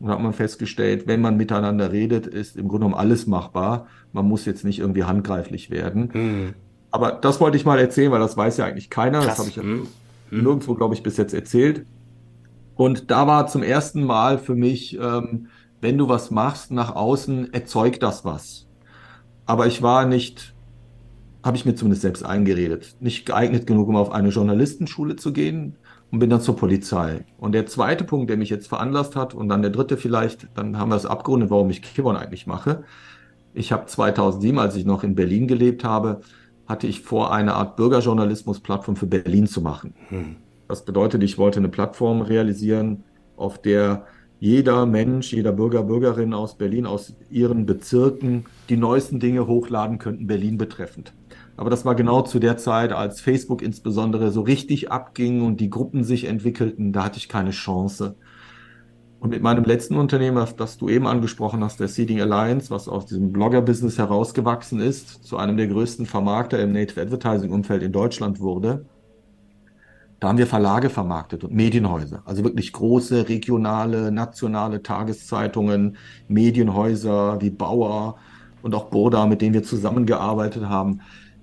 Und 0.00 0.10
hat 0.10 0.20
man 0.20 0.32
festgestellt, 0.32 1.08
wenn 1.08 1.20
man 1.20 1.36
miteinander 1.36 1.90
redet, 1.92 2.26
ist 2.28 2.56
im 2.56 2.68
Grunde 2.68 2.86
genommen 2.86 3.00
alles 3.00 3.26
machbar. 3.26 3.88
Man 4.12 4.26
muss 4.26 4.44
jetzt 4.44 4.64
nicht 4.64 4.78
irgendwie 4.78 5.04
handgreiflich 5.04 5.70
werden. 5.70 6.10
Mhm. 6.14 6.54
Aber 6.90 7.12
das 7.12 7.40
wollte 7.40 7.56
ich 7.56 7.64
mal 7.64 7.78
erzählen, 7.80 8.12
weil 8.12 8.20
das 8.20 8.36
weiß 8.36 8.56
ja 8.58 8.64
eigentlich 8.66 8.90
keiner. 8.90 9.18
Das 9.18 9.26
Krass. 9.26 9.38
habe 9.40 9.48
ich 9.50 9.56
ja. 9.56 9.62
Mhm. 9.64 9.88
nirgendwo, 10.30 10.74
glaube 10.74 10.94
ich, 10.94 11.02
bis 11.02 11.16
jetzt 11.16 11.34
erzählt. 11.34 11.84
Und 12.74 13.10
da 13.10 13.26
war 13.26 13.46
zum 13.48 13.62
ersten 13.62 14.04
Mal 14.04 14.38
für 14.38 14.54
mich, 14.54 14.96
ähm, 15.00 15.48
wenn 15.80 15.98
du 15.98 16.08
was 16.08 16.30
machst 16.30 16.70
nach 16.70 16.94
außen, 16.94 17.52
erzeugt 17.52 18.02
das 18.02 18.24
was. 18.24 18.66
Aber 19.46 19.66
ich 19.66 19.82
war 19.82 20.04
nicht, 20.04 20.54
habe 21.42 21.56
ich 21.56 21.64
mir 21.64 21.74
zumindest 21.74 22.02
selbst 22.02 22.24
eingeredet, 22.24 22.96
nicht 23.00 23.26
geeignet 23.26 23.66
genug, 23.66 23.88
um 23.88 23.96
auf 23.96 24.10
eine 24.10 24.28
Journalistenschule 24.28 25.16
zu 25.16 25.32
gehen 25.32 25.76
und 26.10 26.18
bin 26.18 26.30
dann 26.30 26.40
zur 26.40 26.56
Polizei. 26.56 27.24
Und 27.38 27.52
der 27.52 27.66
zweite 27.66 28.04
Punkt, 28.04 28.30
der 28.30 28.36
mich 28.36 28.50
jetzt 28.50 28.68
veranlasst 28.68 29.16
hat, 29.16 29.34
und 29.34 29.48
dann 29.48 29.62
der 29.62 29.70
dritte 29.70 29.96
vielleicht, 29.96 30.48
dann 30.54 30.78
haben 30.78 30.90
wir 30.90 30.96
es 30.96 31.06
abgerundet, 31.06 31.50
warum 31.50 31.70
ich 31.70 31.82
Kibon 31.82 32.16
eigentlich 32.16 32.46
mache. 32.46 32.84
Ich 33.54 33.72
habe 33.72 33.86
2007, 33.86 34.58
als 34.58 34.76
ich 34.76 34.84
noch 34.84 35.04
in 35.04 35.14
Berlin 35.14 35.48
gelebt 35.48 35.84
habe, 35.84 36.20
hatte 36.66 36.86
ich 36.86 37.00
vor, 37.00 37.32
eine 37.32 37.54
Art 37.54 37.76
Bürgerjournalismus-Plattform 37.76 38.96
für 38.96 39.06
Berlin 39.06 39.46
zu 39.46 39.62
machen. 39.62 39.94
Mhm. 40.10 40.36
Das 40.68 40.84
bedeutet, 40.84 41.22
ich 41.22 41.38
wollte 41.38 41.60
eine 41.60 41.70
Plattform 41.70 42.20
realisieren, 42.20 43.04
auf 43.36 43.60
der 43.60 44.06
jeder 44.40 44.86
Mensch, 44.86 45.32
jeder 45.32 45.52
Bürger, 45.52 45.82
Bürgerin 45.82 46.32
aus 46.32 46.56
Berlin, 46.56 46.86
aus 46.86 47.14
ihren 47.30 47.66
Bezirken 47.66 48.46
die 48.68 48.76
neuesten 48.76 49.18
Dinge 49.18 49.46
hochladen 49.46 49.98
könnten, 49.98 50.26
Berlin 50.26 50.58
betreffend. 50.58 51.12
Aber 51.56 51.70
das 51.70 51.84
war 51.84 51.96
genau 51.96 52.22
zu 52.22 52.38
der 52.38 52.56
Zeit, 52.56 52.92
als 52.92 53.20
Facebook 53.20 53.62
insbesondere 53.62 54.30
so 54.30 54.42
richtig 54.42 54.92
abging 54.92 55.42
und 55.42 55.58
die 55.58 55.70
Gruppen 55.70 56.04
sich 56.04 56.24
entwickelten, 56.24 56.92
da 56.92 57.04
hatte 57.04 57.18
ich 57.18 57.28
keine 57.28 57.50
Chance. 57.50 58.14
Und 59.18 59.30
mit 59.30 59.42
meinem 59.42 59.64
letzten 59.64 59.96
Unternehmen, 59.96 60.46
das, 60.56 60.78
du 60.78 60.88
eben 60.88 61.08
angesprochen 61.08 61.64
hast, 61.64 61.80
der 61.80 61.88
Seeding 61.88 62.20
Alliance, 62.20 62.70
was 62.70 62.88
aus 62.88 63.06
diesem 63.06 63.32
Blogger-Business 63.32 63.98
herausgewachsen 63.98 64.78
ist, 64.78 65.24
zu 65.24 65.36
einem 65.36 65.56
der 65.56 65.66
größten 65.66 66.06
Vermarkter 66.06 66.60
im 66.60 66.70
Native 66.70 67.02
Advertising-Umfeld 67.02 67.82
in 67.82 67.90
Deutschland 67.90 68.38
wurde, 68.38 68.86
da 70.20 70.28
haben 70.28 70.38
wir 70.38 70.46
Verlage 70.46 70.90
vermarktet 70.90 71.44
und 71.44 71.54
Medienhäuser. 71.54 72.22
Also 72.24 72.42
wirklich 72.42 72.72
große, 72.72 73.28
regionale, 73.28 74.10
nationale 74.10 74.82
Tageszeitungen, 74.82 75.96
Medienhäuser 76.26 77.40
wie 77.40 77.50
Bauer 77.50 78.16
und 78.62 78.74
auch 78.74 78.86
Burda, 78.86 79.26
mit 79.26 79.40
denen 79.42 79.54
wir 79.54 79.62
zusammengearbeitet 79.62 80.68
haben. 80.68 81.00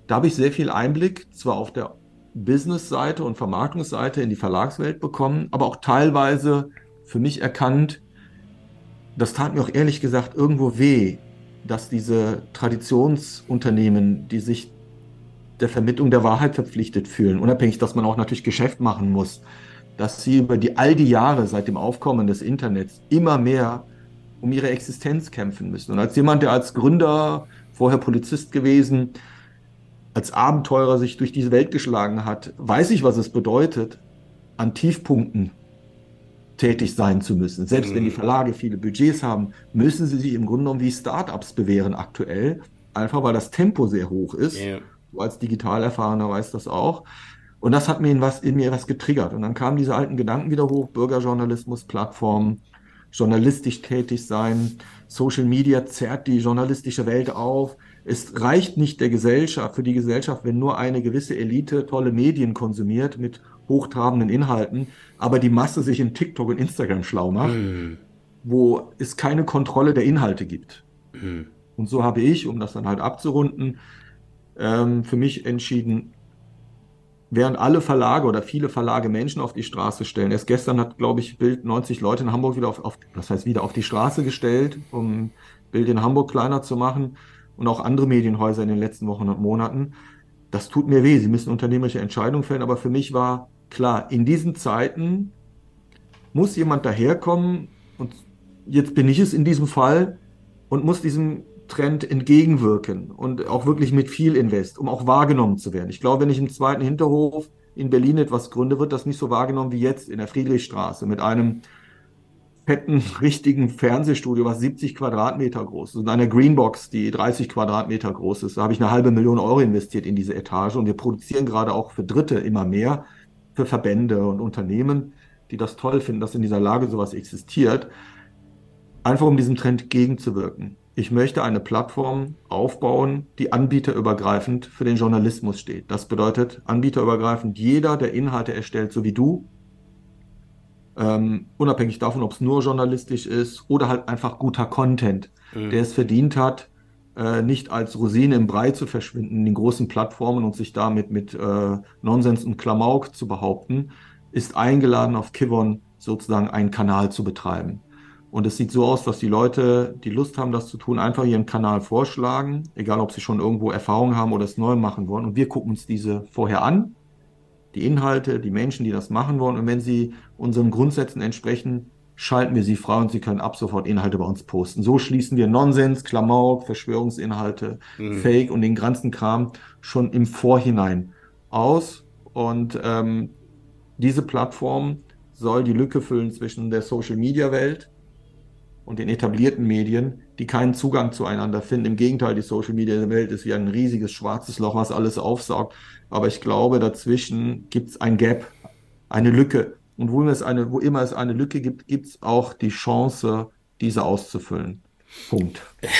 Da 0.07 0.15
habe 0.15 0.27
ich 0.27 0.35
sehr 0.35 0.51
viel 0.51 0.69
Einblick, 0.69 1.33
zwar 1.33 1.55
auf 1.55 1.71
der 1.71 1.95
Business-Seite 2.33 3.23
und 3.23 3.37
Vermarktungsseite 3.37 4.21
in 4.21 4.29
die 4.29 4.35
Verlagswelt 4.35 4.99
bekommen, 4.99 5.47
aber 5.51 5.65
auch 5.65 5.77
teilweise 5.77 6.69
für 7.05 7.19
mich 7.19 7.41
erkannt, 7.41 8.01
das 9.17 9.33
tat 9.33 9.55
mir 9.55 9.61
auch 9.61 9.73
ehrlich 9.73 10.01
gesagt 10.01 10.35
irgendwo 10.35 10.77
weh, 10.77 11.17
dass 11.65 11.87
diese 11.87 12.43
Traditionsunternehmen, 12.51 14.27
die 14.27 14.39
sich 14.39 14.74
der 15.59 15.69
Vermittlung 15.69 16.11
der 16.11 16.23
Wahrheit 16.23 16.55
verpflichtet 16.55 17.07
fühlen, 17.07 17.39
unabhängig, 17.39 17.77
dass 17.77 17.95
man 17.95 18.05
auch 18.05 18.17
natürlich 18.17 18.43
Geschäft 18.43 18.79
machen 18.79 19.11
muss, 19.11 19.41
dass 19.97 20.23
sie 20.23 20.39
über 20.39 20.57
die 20.57 20.77
all 20.77 20.95
die 20.95 21.07
Jahre 21.07 21.47
seit 21.47 21.67
dem 21.67 21.77
Aufkommen 21.77 22.27
des 22.27 22.41
Internets 22.41 23.01
immer 23.09 23.37
mehr 23.37 23.85
um 24.41 24.51
ihre 24.51 24.69
Existenz 24.69 25.31
kämpfen 25.31 25.71
müssen. 25.71 25.93
Und 25.93 25.99
als 25.99 26.15
jemand, 26.15 26.43
der 26.43 26.51
als 26.51 26.73
Gründer, 26.73 27.47
vorher 27.71 27.97
Polizist 27.97 28.51
gewesen, 28.51 29.11
als 30.13 30.31
Abenteurer 30.31 30.97
sich 30.97 31.17
durch 31.17 31.31
diese 31.31 31.51
Welt 31.51 31.71
geschlagen 31.71 32.25
hat, 32.25 32.53
weiß 32.57 32.91
ich, 32.91 33.03
was 33.03 33.17
es 33.17 33.29
bedeutet, 33.29 33.99
an 34.57 34.73
Tiefpunkten 34.73 35.51
tätig 36.57 36.95
sein 36.95 37.21
zu 37.21 37.35
müssen. 37.35 37.67
Selbst 37.67 37.93
wenn 37.93 38.05
die 38.05 38.11
Verlage 38.11 38.53
viele 38.53 38.77
Budgets 38.77 39.23
haben, 39.23 39.51
müssen 39.73 40.07
sie 40.07 40.17
sich 40.17 40.33
im 40.33 40.45
Grunde 40.45 40.63
genommen 40.63 40.79
wie 40.79 40.91
Startups 40.91 41.51
bewähren 41.53 41.93
aktuell, 41.93 42.61
einfach 42.93 43.23
weil 43.23 43.33
das 43.33 43.51
Tempo 43.51 43.87
sehr 43.87 44.09
hoch 44.09 44.33
ist. 44.33 44.57
Ja. 44.57 44.77
Du 45.15 45.21
als 45.21 45.39
digital 45.39 45.81
erfahrener 45.83 46.29
weißt 46.29 46.53
das 46.53 46.67
auch. 46.67 47.03
Und 47.59 47.71
das 47.71 47.87
hat 47.87 48.01
mir 48.01 48.11
in, 48.11 48.21
was, 48.21 48.41
in 48.41 48.55
mir 48.55 48.71
was 48.71 48.85
getriggert. 48.85 49.33
Und 49.33 49.41
dann 49.41 49.53
kamen 49.53 49.77
diese 49.77 49.95
alten 49.95 50.17
Gedanken 50.17 50.51
wieder 50.51 50.65
hoch, 50.65 50.89
Bürgerjournalismus, 50.89 51.85
Plattformen, 51.85 52.61
journalistisch 53.11 53.81
tätig 53.81 54.27
sein, 54.27 54.73
Social 55.07 55.45
Media 55.45 55.85
zerrt 55.85 56.27
die 56.27 56.39
journalistische 56.39 57.05
Welt 57.05 57.29
auf. 57.29 57.77
Es 58.03 58.39
reicht 58.41 58.77
nicht 58.77 58.99
der 58.99 59.09
Gesellschaft, 59.09 59.75
für 59.75 59.83
die 59.83 59.93
Gesellschaft, 59.93 60.43
wenn 60.43 60.59
nur 60.59 60.77
eine 60.77 61.01
gewisse 61.01 61.37
Elite 61.37 61.85
tolle 61.85 62.11
Medien 62.11 62.53
konsumiert 62.53 63.17
mit 63.17 63.41
hochtrabenden 63.69 64.29
Inhalten, 64.29 64.87
aber 65.17 65.39
die 65.39 65.49
Masse 65.49 65.81
sich 65.81 65.99
in 66.01 66.13
TikTok 66.13 66.49
und 66.49 66.59
Instagram 66.59 67.03
schlau 67.03 67.31
macht, 67.31 67.55
Mhm. 67.55 67.97
wo 68.43 68.91
es 68.99 69.15
keine 69.15 69.45
Kontrolle 69.45 69.93
der 69.93 70.03
Inhalte 70.03 70.45
gibt. 70.45 70.83
Mhm. 71.13 71.47
Und 71.77 71.89
so 71.89 72.03
habe 72.03 72.21
ich, 72.21 72.47
um 72.47 72.59
das 72.59 72.73
dann 72.73 72.87
halt 72.87 72.99
abzurunden, 72.99 73.79
ähm, 74.57 75.03
für 75.03 75.15
mich 75.15 75.45
entschieden, 75.45 76.13
während 77.29 77.57
alle 77.57 77.81
Verlage 77.81 78.27
oder 78.27 78.41
viele 78.41 78.69
Verlage 78.69 79.09
Menschen 79.09 79.41
auf 79.41 79.53
die 79.53 79.63
Straße 79.63 80.05
stellen. 80.05 80.31
Erst 80.31 80.47
gestern 80.47 80.79
hat, 80.79 80.97
glaube 80.97 81.19
ich, 81.19 81.37
Bild 81.37 81.65
90 81.65 82.01
Leute 82.01 82.23
in 82.23 82.31
Hamburg 82.31 82.55
wieder 82.55 82.69
auf, 82.69 82.83
auf, 82.83 82.97
das 83.13 83.29
heißt 83.29 83.45
wieder 83.45 83.63
auf 83.63 83.73
die 83.73 83.83
Straße 83.83 84.23
gestellt, 84.23 84.77
um 84.91 85.31
Bild 85.71 85.89
in 85.89 86.01
Hamburg 86.01 86.31
kleiner 86.31 86.61
zu 86.61 86.75
machen 86.75 87.17
und 87.57 87.67
auch 87.67 87.79
andere 87.79 88.07
Medienhäuser 88.07 88.63
in 88.63 88.69
den 88.69 88.77
letzten 88.77 89.07
Wochen 89.07 89.27
und 89.27 89.41
Monaten. 89.41 89.93
Das 90.51 90.69
tut 90.69 90.87
mir 90.87 91.03
weh. 91.03 91.17
Sie 91.17 91.27
müssen 91.27 91.51
unternehmerische 91.51 91.99
Entscheidungen 91.99 92.43
fällen, 92.43 92.61
aber 92.61 92.77
für 92.77 92.89
mich 92.89 93.13
war 93.13 93.49
klar, 93.69 94.11
in 94.11 94.25
diesen 94.25 94.55
Zeiten 94.55 95.31
muss 96.33 96.55
jemand 96.55 96.85
daherkommen 96.85 97.69
und 97.97 98.15
jetzt 98.65 98.95
bin 98.95 99.07
ich 99.09 99.19
es 99.19 99.33
in 99.33 99.45
diesem 99.45 99.67
Fall 99.67 100.19
und 100.69 100.85
muss 100.85 101.01
diesem 101.01 101.43
Trend 101.75 102.09
entgegenwirken 102.09 103.11
und 103.11 103.47
auch 103.47 103.65
wirklich 103.65 103.91
mit 103.91 104.09
viel 104.09 104.37
Invest, 104.37 104.79
um 104.79 104.87
auch 104.87 105.07
wahrgenommen 105.07 105.57
zu 105.57 105.73
werden. 105.73 105.89
Ich 105.89 105.99
glaube, 105.99 106.21
wenn 106.21 106.29
ich 106.29 106.39
im 106.39 106.49
zweiten 106.49 106.81
Hinterhof 106.81 107.49
in 107.75 107.89
Berlin 107.89 108.17
etwas 108.17 108.49
gründe, 108.49 108.79
wird 108.79 108.93
das 108.93 109.05
nicht 109.05 109.19
so 109.19 109.29
wahrgenommen 109.29 109.73
wie 109.73 109.81
jetzt 109.81 110.07
in 110.07 110.19
der 110.19 110.27
Friedrichstraße 110.27 111.05
mit 111.05 111.19
einem 111.19 111.61
fetten, 112.65 113.03
richtigen 113.21 113.67
Fernsehstudio, 113.67 114.45
was 114.45 114.61
70 114.61 114.95
Quadratmeter 114.95 115.65
groß 115.65 115.89
ist 115.89 115.95
und 115.97 116.07
einer 116.07 116.27
Greenbox, 116.27 116.89
die 116.89 117.11
30 117.11 117.49
Quadratmeter 117.49 118.13
groß 118.13 118.43
ist. 118.43 118.55
Da 118.55 118.63
habe 118.63 118.71
ich 118.71 118.81
eine 118.81 118.91
halbe 118.91 119.11
Million 119.11 119.37
Euro 119.37 119.59
investiert 119.59 120.05
in 120.05 120.15
diese 120.15 120.33
Etage 120.33 120.77
und 120.77 120.85
wir 120.85 120.95
produzieren 120.95 121.45
gerade 121.45 121.73
auch 121.73 121.91
für 121.91 122.05
Dritte 122.05 122.35
immer 122.35 122.63
mehr, 122.63 123.05
für 123.53 123.65
Verbände 123.65 124.25
und 124.25 124.39
Unternehmen, 124.39 125.13
die 125.51 125.57
das 125.57 125.75
toll 125.75 125.99
finden, 125.99 126.21
dass 126.21 126.35
in 126.35 126.41
dieser 126.41 126.61
Lage 126.61 126.87
sowas 126.87 127.13
existiert, 127.13 127.89
einfach 129.03 129.27
um 129.27 129.35
diesem 129.35 129.55
Trend 129.55 129.89
gegenzuwirken. 129.89 130.77
Ich 130.97 131.11
möchte 131.11 131.43
eine 131.43 131.59
Plattform 131.59 132.35
aufbauen, 132.47 133.27
die 133.37 133.51
anbieterübergreifend 133.51 134.65
für 134.65 134.85
den 134.85 134.95
Journalismus 134.95 135.59
steht. 135.59 135.91
Das 135.91 136.07
bedeutet 136.07 136.61
anbieterübergreifend 136.65 137.59
jeder, 137.59 137.97
der 137.97 138.13
Inhalte 138.13 138.53
erstellt, 138.53 138.93
so 138.93 139.03
wie 139.03 139.11
du, 139.11 139.45
ähm, 140.97 141.47
unabhängig 141.57 141.99
davon, 141.99 142.23
ob 142.23 142.31
es 142.31 142.41
nur 142.41 142.61
journalistisch 142.61 143.25
ist 143.27 143.65
oder 143.67 143.89
halt 143.89 144.07
einfach 144.07 144.39
guter 144.39 144.65
Content, 144.65 145.29
Mhm. 145.53 145.69
der 145.69 145.81
es 145.81 145.91
verdient 145.93 146.37
hat, 146.37 146.69
äh, 147.17 147.41
nicht 147.41 147.71
als 147.71 147.97
Rosine 147.99 148.35
im 148.35 148.47
Brei 148.47 148.71
zu 148.71 148.87
verschwinden 148.87 149.37
in 149.37 149.45
den 149.45 149.53
großen 149.53 149.87
Plattformen 149.89 150.45
und 150.45 150.55
sich 150.55 150.71
damit 150.73 151.11
mit 151.11 151.33
äh, 151.33 151.77
Nonsens 152.01 152.45
und 152.45 152.57
Klamauk 152.57 153.13
zu 153.15 153.27
behaupten, 153.27 153.91
ist 154.31 154.55
eingeladen, 154.55 155.15
auf 155.15 155.33
Kivon 155.33 155.81
sozusagen 155.97 156.49
einen 156.49 156.71
Kanal 156.71 157.11
zu 157.11 157.23
betreiben. 157.23 157.81
Und 158.35 158.45
es 158.45 158.57
sieht 158.57 158.69
so 158.69 158.83
aus, 158.83 159.05
dass 159.05 159.19
die 159.19 159.29
Leute, 159.29 159.95
die 160.03 160.09
Lust 160.09 160.37
haben, 160.37 160.51
das 160.51 160.67
zu 160.67 160.75
tun, 160.75 160.99
einfach 160.99 161.23
ihren 161.23 161.45
Kanal 161.45 161.79
vorschlagen, 161.79 162.63
egal 162.75 162.99
ob 162.99 163.13
sie 163.13 163.21
schon 163.21 163.39
irgendwo 163.39 163.71
Erfahrung 163.71 164.17
haben 164.17 164.33
oder 164.33 164.43
es 164.43 164.57
neu 164.57 164.75
machen 164.75 165.07
wollen. 165.07 165.23
Und 165.23 165.37
wir 165.37 165.47
gucken 165.47 165.69
uns 165.71 165.85
diese 165.85 166.25
vorher 166.31 166.61
an, 166.61 166.95
die 167.75 167.85
Inhalte, 167.85 168.41
die 168.41 168.51
Menschen, 168.51 168.83
die 168.83 168.91
das 168.91 169.09
machen 169.09 169.39
wollen. 169.39 169.55
Und 169.55 169.67
wenn 169.67 169.79
sie 169.79 170.15
unseren 170.37 170.69
Grundsätzen 170.69 171.21
entsprechen, 171.21 171.91
schalten 172.17 172.55
wir 172.55 172.63
sie 172.65 172.75
frei 172.75 172.97
und 172.99 173.09
sie 173.09 173.21
können 173.21 173.39
ab 173.39 173.55
sofort 173.55 173.87
Inhalte 173.87 174.17
bei 174.17 174.25
uns 174.25 174.43
posten. 174.43 174.83
So 174.83 174.97
schließen 174.99 175.37
wir 175.37 175.47
Nonsens, 175.47 176.03
Klamauk, 176.03 176.65
Verschwörungsinhalte, 176.65 177.79
Mhm. 177.97 178.17
Fake 178.17 178.51
und 178.51 178.61
den 178.61 178.75
ganzen 178.75 179.11
Kram 179.11 179.53
schon 179.79 180.11
im 180.11 180.25
Vorhinein 180.25 181.13
aus. 181.51 182.03
Und 182.33 182.77
ähm, 182.83 183.29
diese 183.97 184.23
Plattform 184.23 184.97
soll 185.31 185.63
die 185.63 185.71
Lücke 185.71 186.01
füllen 186.01 186.31
zwischen 186.31 186.69
der 186.69 186.81
Social-Media-Welt 186.81 187.89
und 188.85 188.99
den 188.99 189.09
etablierten 189.09 189.65
Medien 189.65 190.21
die 190.39 190.47
keinen 190.47 190.73
Zugang 190.73 191.11
zueinander 191.11 191.61
finden. 191.61 191.85
Im 191.85 191.95
Gegenteil, 191.95 192.35
die 192.35 192.41
Social 192.41 192.73
Media 192.73 193.09
Welt 193.09 193.31
ist 193.31 193.45
wie 193.45 193.53
ein 193.53 193.67
riesiges 193.67 194.11
schwarzes 194.11 194.59
Loch, 194.59 194.75
was 194.75 194.91
alles 194.91 195.17
aufsaugt. 195.17 195.73
Aber 196.09 196.27
ich 196.27 196.41
glaube, 196.41 196.79
dazwischen 196.79 197.67
gibt 197.69 197.89
es 197.89 198.01
ein 198.01 198.17
Gap, 198.17 198.51
eine 199.09 199.29
Lücke. 199.29 199.75
Und 199.97 200.11
wo, 200.11 200.23
es 200.23 200.43
eine, 200.43 200.71
wo 200.71 200.79
immer 200.79 201.01
es 201.01 201.13
eine 201.13 201.33
Lücke 201.33 201.61
gibt, 201.61 201.87
gibt 201.87 202.05
es 202.05 202.21
auch 202.21 202.53
die 202.53 202.69
Chance, 202.69 203.49
diese 203.79 204.03
auszufüllen. 204.03 204.81
Punkt. 205.29 205.61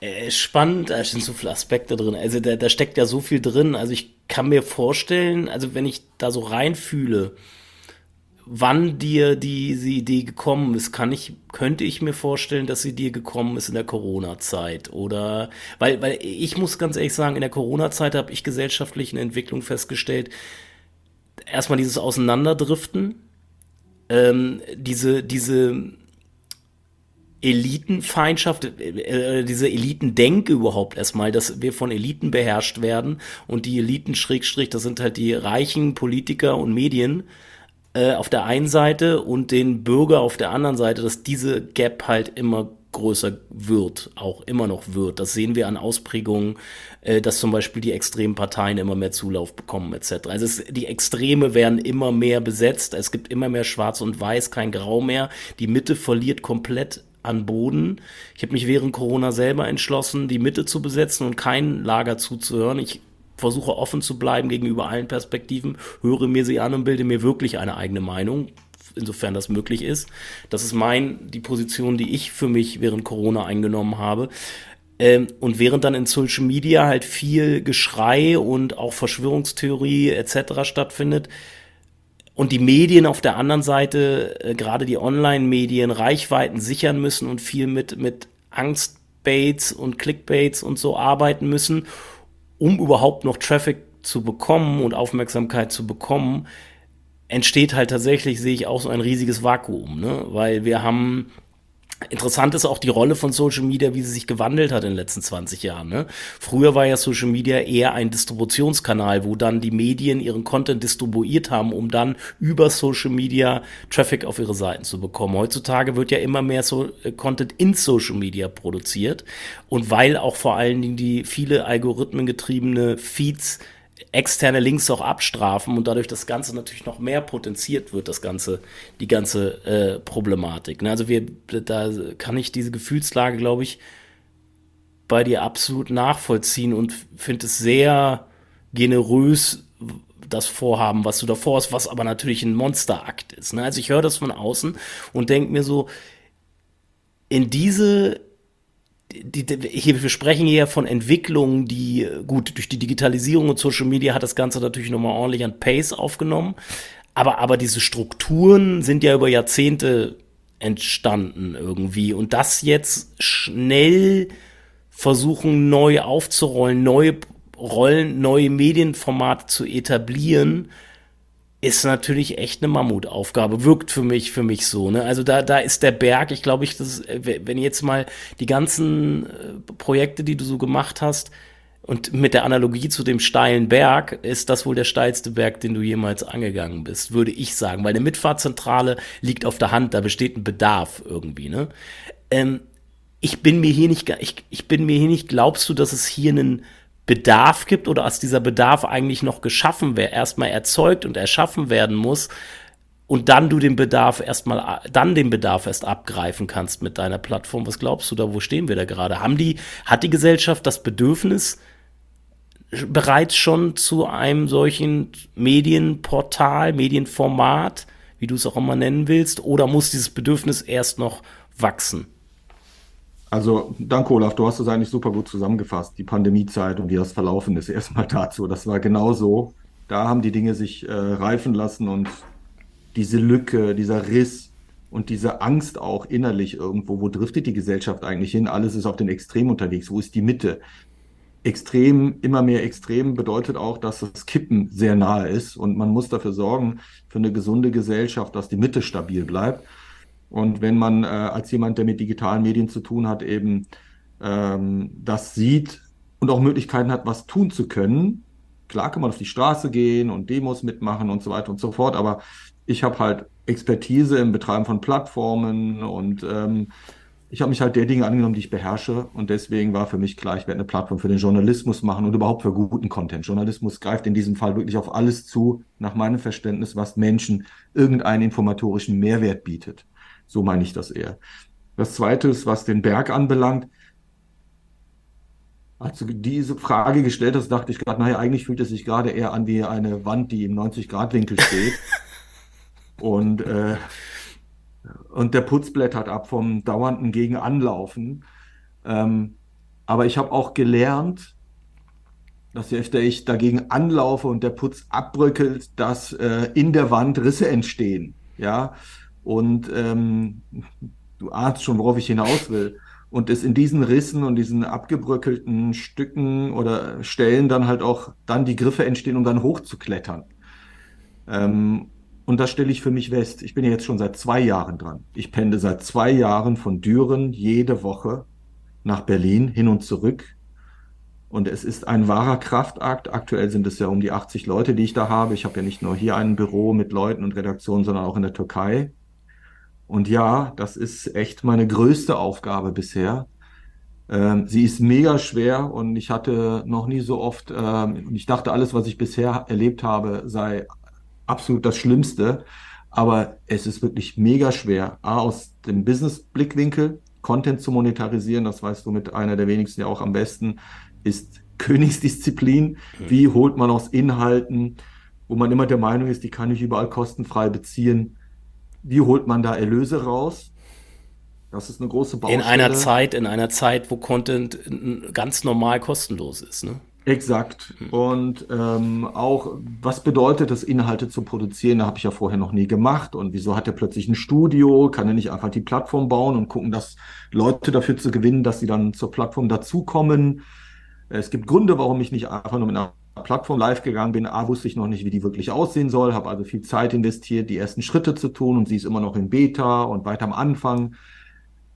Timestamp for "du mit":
358.86-359.12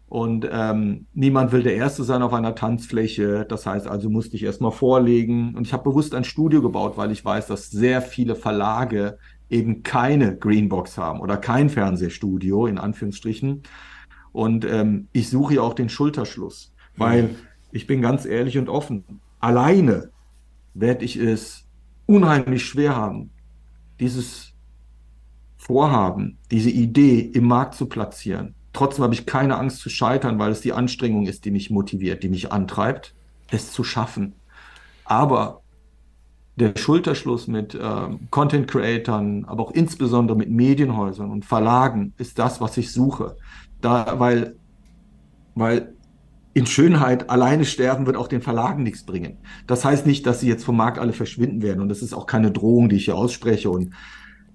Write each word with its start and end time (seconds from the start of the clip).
Und 0.08 0.48
ähm, 0.50 1.06
niemand 1.14 1.50
will 1.50 1.64
der 1.64 1.74
Erste 1.74 2.04
sein 2.04 2.22
auf 2.22 2.32
einer 2.32 2.54
Tanzfläche. 2.54 3.44
Das 3.48 3.66
heißt 3.66 3.88
also, 3.88 4.08
musste 4.08 4.36
ich 4.36 4.44
erstmal 4.44 4.70
vorlegen. 4.70 5.54
Und 5.56 5.66
ich 5.66 5.72
habe 5.72 5.82
bewusst 5.82 6.14
ein 6.14 6.24
Studio 6.24 6.62
gebaut, 6.62 6.96
weil 6.96 7.10
ich 7.10 7.24
weiß, 7.24 7.48
dass 7.48 7.70
sehr 7.70 8.00
viele 8.00 8.36
Verlage 8.36 9.18
eben 9.50 9.82
keine 9.82 10.36
Greenbox 10.36 10.96
haben 10.96 11.20
oder 11.20 11.36
kein 11.36 11.68
Fernsehstudio, 11.70 12.66
in 12.66 12.78
Anführungsstrichen. 12.78 13.62
Und 14.32 14.64
ähm, 14.64 15.08
ich 15.12 15.28
suche 15.28 15.54
ja 15.54 15.62
auch 15.62 15.74
den 15.74 15.88
Schulterschluss, 15.88 16.72
weil 16.96 17.24
mhm. 17.24 17.36
ich 17.72 17.86
bin 17.86 18.00
ganz 18.00 18.26
ehrlich 18.26 18.58
und 18.58 18.68
offen 18.68 19.04
alleine 19.40 20.10
werde 20.78 21.04
ich 21.04 21.16
es 21.16 21.64
unheimlich 22.06 22.64
schwer 22.64 22.94
haben, 22.96 23.30
dieses 23.98 24.52
Vorhaben, 25.56 26.38
diese 26.50 26.70
Idee 26.70 27.20
im 27.20 27.46
Markt 27.46 27.74
zu 27.74 27.86
platzieren. 27.86 28.54
Trotzdem 28.72 29.04
habe 29.04 29.14
ich 29.14 29.26
keine 29.26 29.56
Angst 29.56 29.80
zu 29.80 29.88
scheitern, 29.88 30.38
weil 30.38 30.52
es 30.52 30.60
die 30.60 30.72
Anstrengung 30.72 31.26
ist, 31.26 31.44
die 31.44 31.50
mich 31.50 31.70
motiviert, 31.70 32.22
die 32.22 32.28
mich 32.28 32.52
antreibt, 32.52 33.14
es 33.50 33.72
zu 33.72 33.82
schaffen. 33.82 34.34
Aber 35.04 35.62
der 36.56 36.74
Schulterschluss 36.76 37.48
mit 37.48 37.74
äh, 37.74 38.08
Content 38.30 38.68
Creatern, 38.68 39.44
aber 39.46 39.64
auch 39.64 39.70
insbesondere 39.72 40.36
mit 40.36 40.50
Medienhäusern 40.50 41.30
und 41.30 41.44
Verlagen 41.44 42.12
ist 42.18 42.38
das, 42.38 42.60
was 42.60 42.76
ich 42.76 42.92
suche. 42.92 43.36
Da, 43.80 44.18
weil, 44.18 44.56
weil 45.54 45.95
in 46.56 46.64
Schönheit 46.64 47.28
alleine 47.28 47.66
sterben 47.66 48.06
wird 48.06 48.16
auch 48.16 48.28
den 48.28 48.40
Verlagen 48.40 48.82
nichts 48.82 49.04
bringen. 49.04 49.36
Das 49.66 49.84
heißt 49.84 50.06
nicht, 50.06 50.24
dass 50.24 50.40
sie 50.40 50.48
jetzt 50.48 50.64
vom 50.64 50.78
Markt 50.78 50.98
alle 50.98 51.12
verschwinden 51.12 51.60
werden. 51.60 51.82
Und 51.82 51.90
das 51.90 52.00
ist 52.00 52.14
auch 52.14 52.24
keine 52.24 52.50
Drohung, 52.50 52.88
die 52.88 52.96
ich 52.96 53.04
hier 53.04 53.16
ausspreche 53.18 53.68
und 53.68 53.92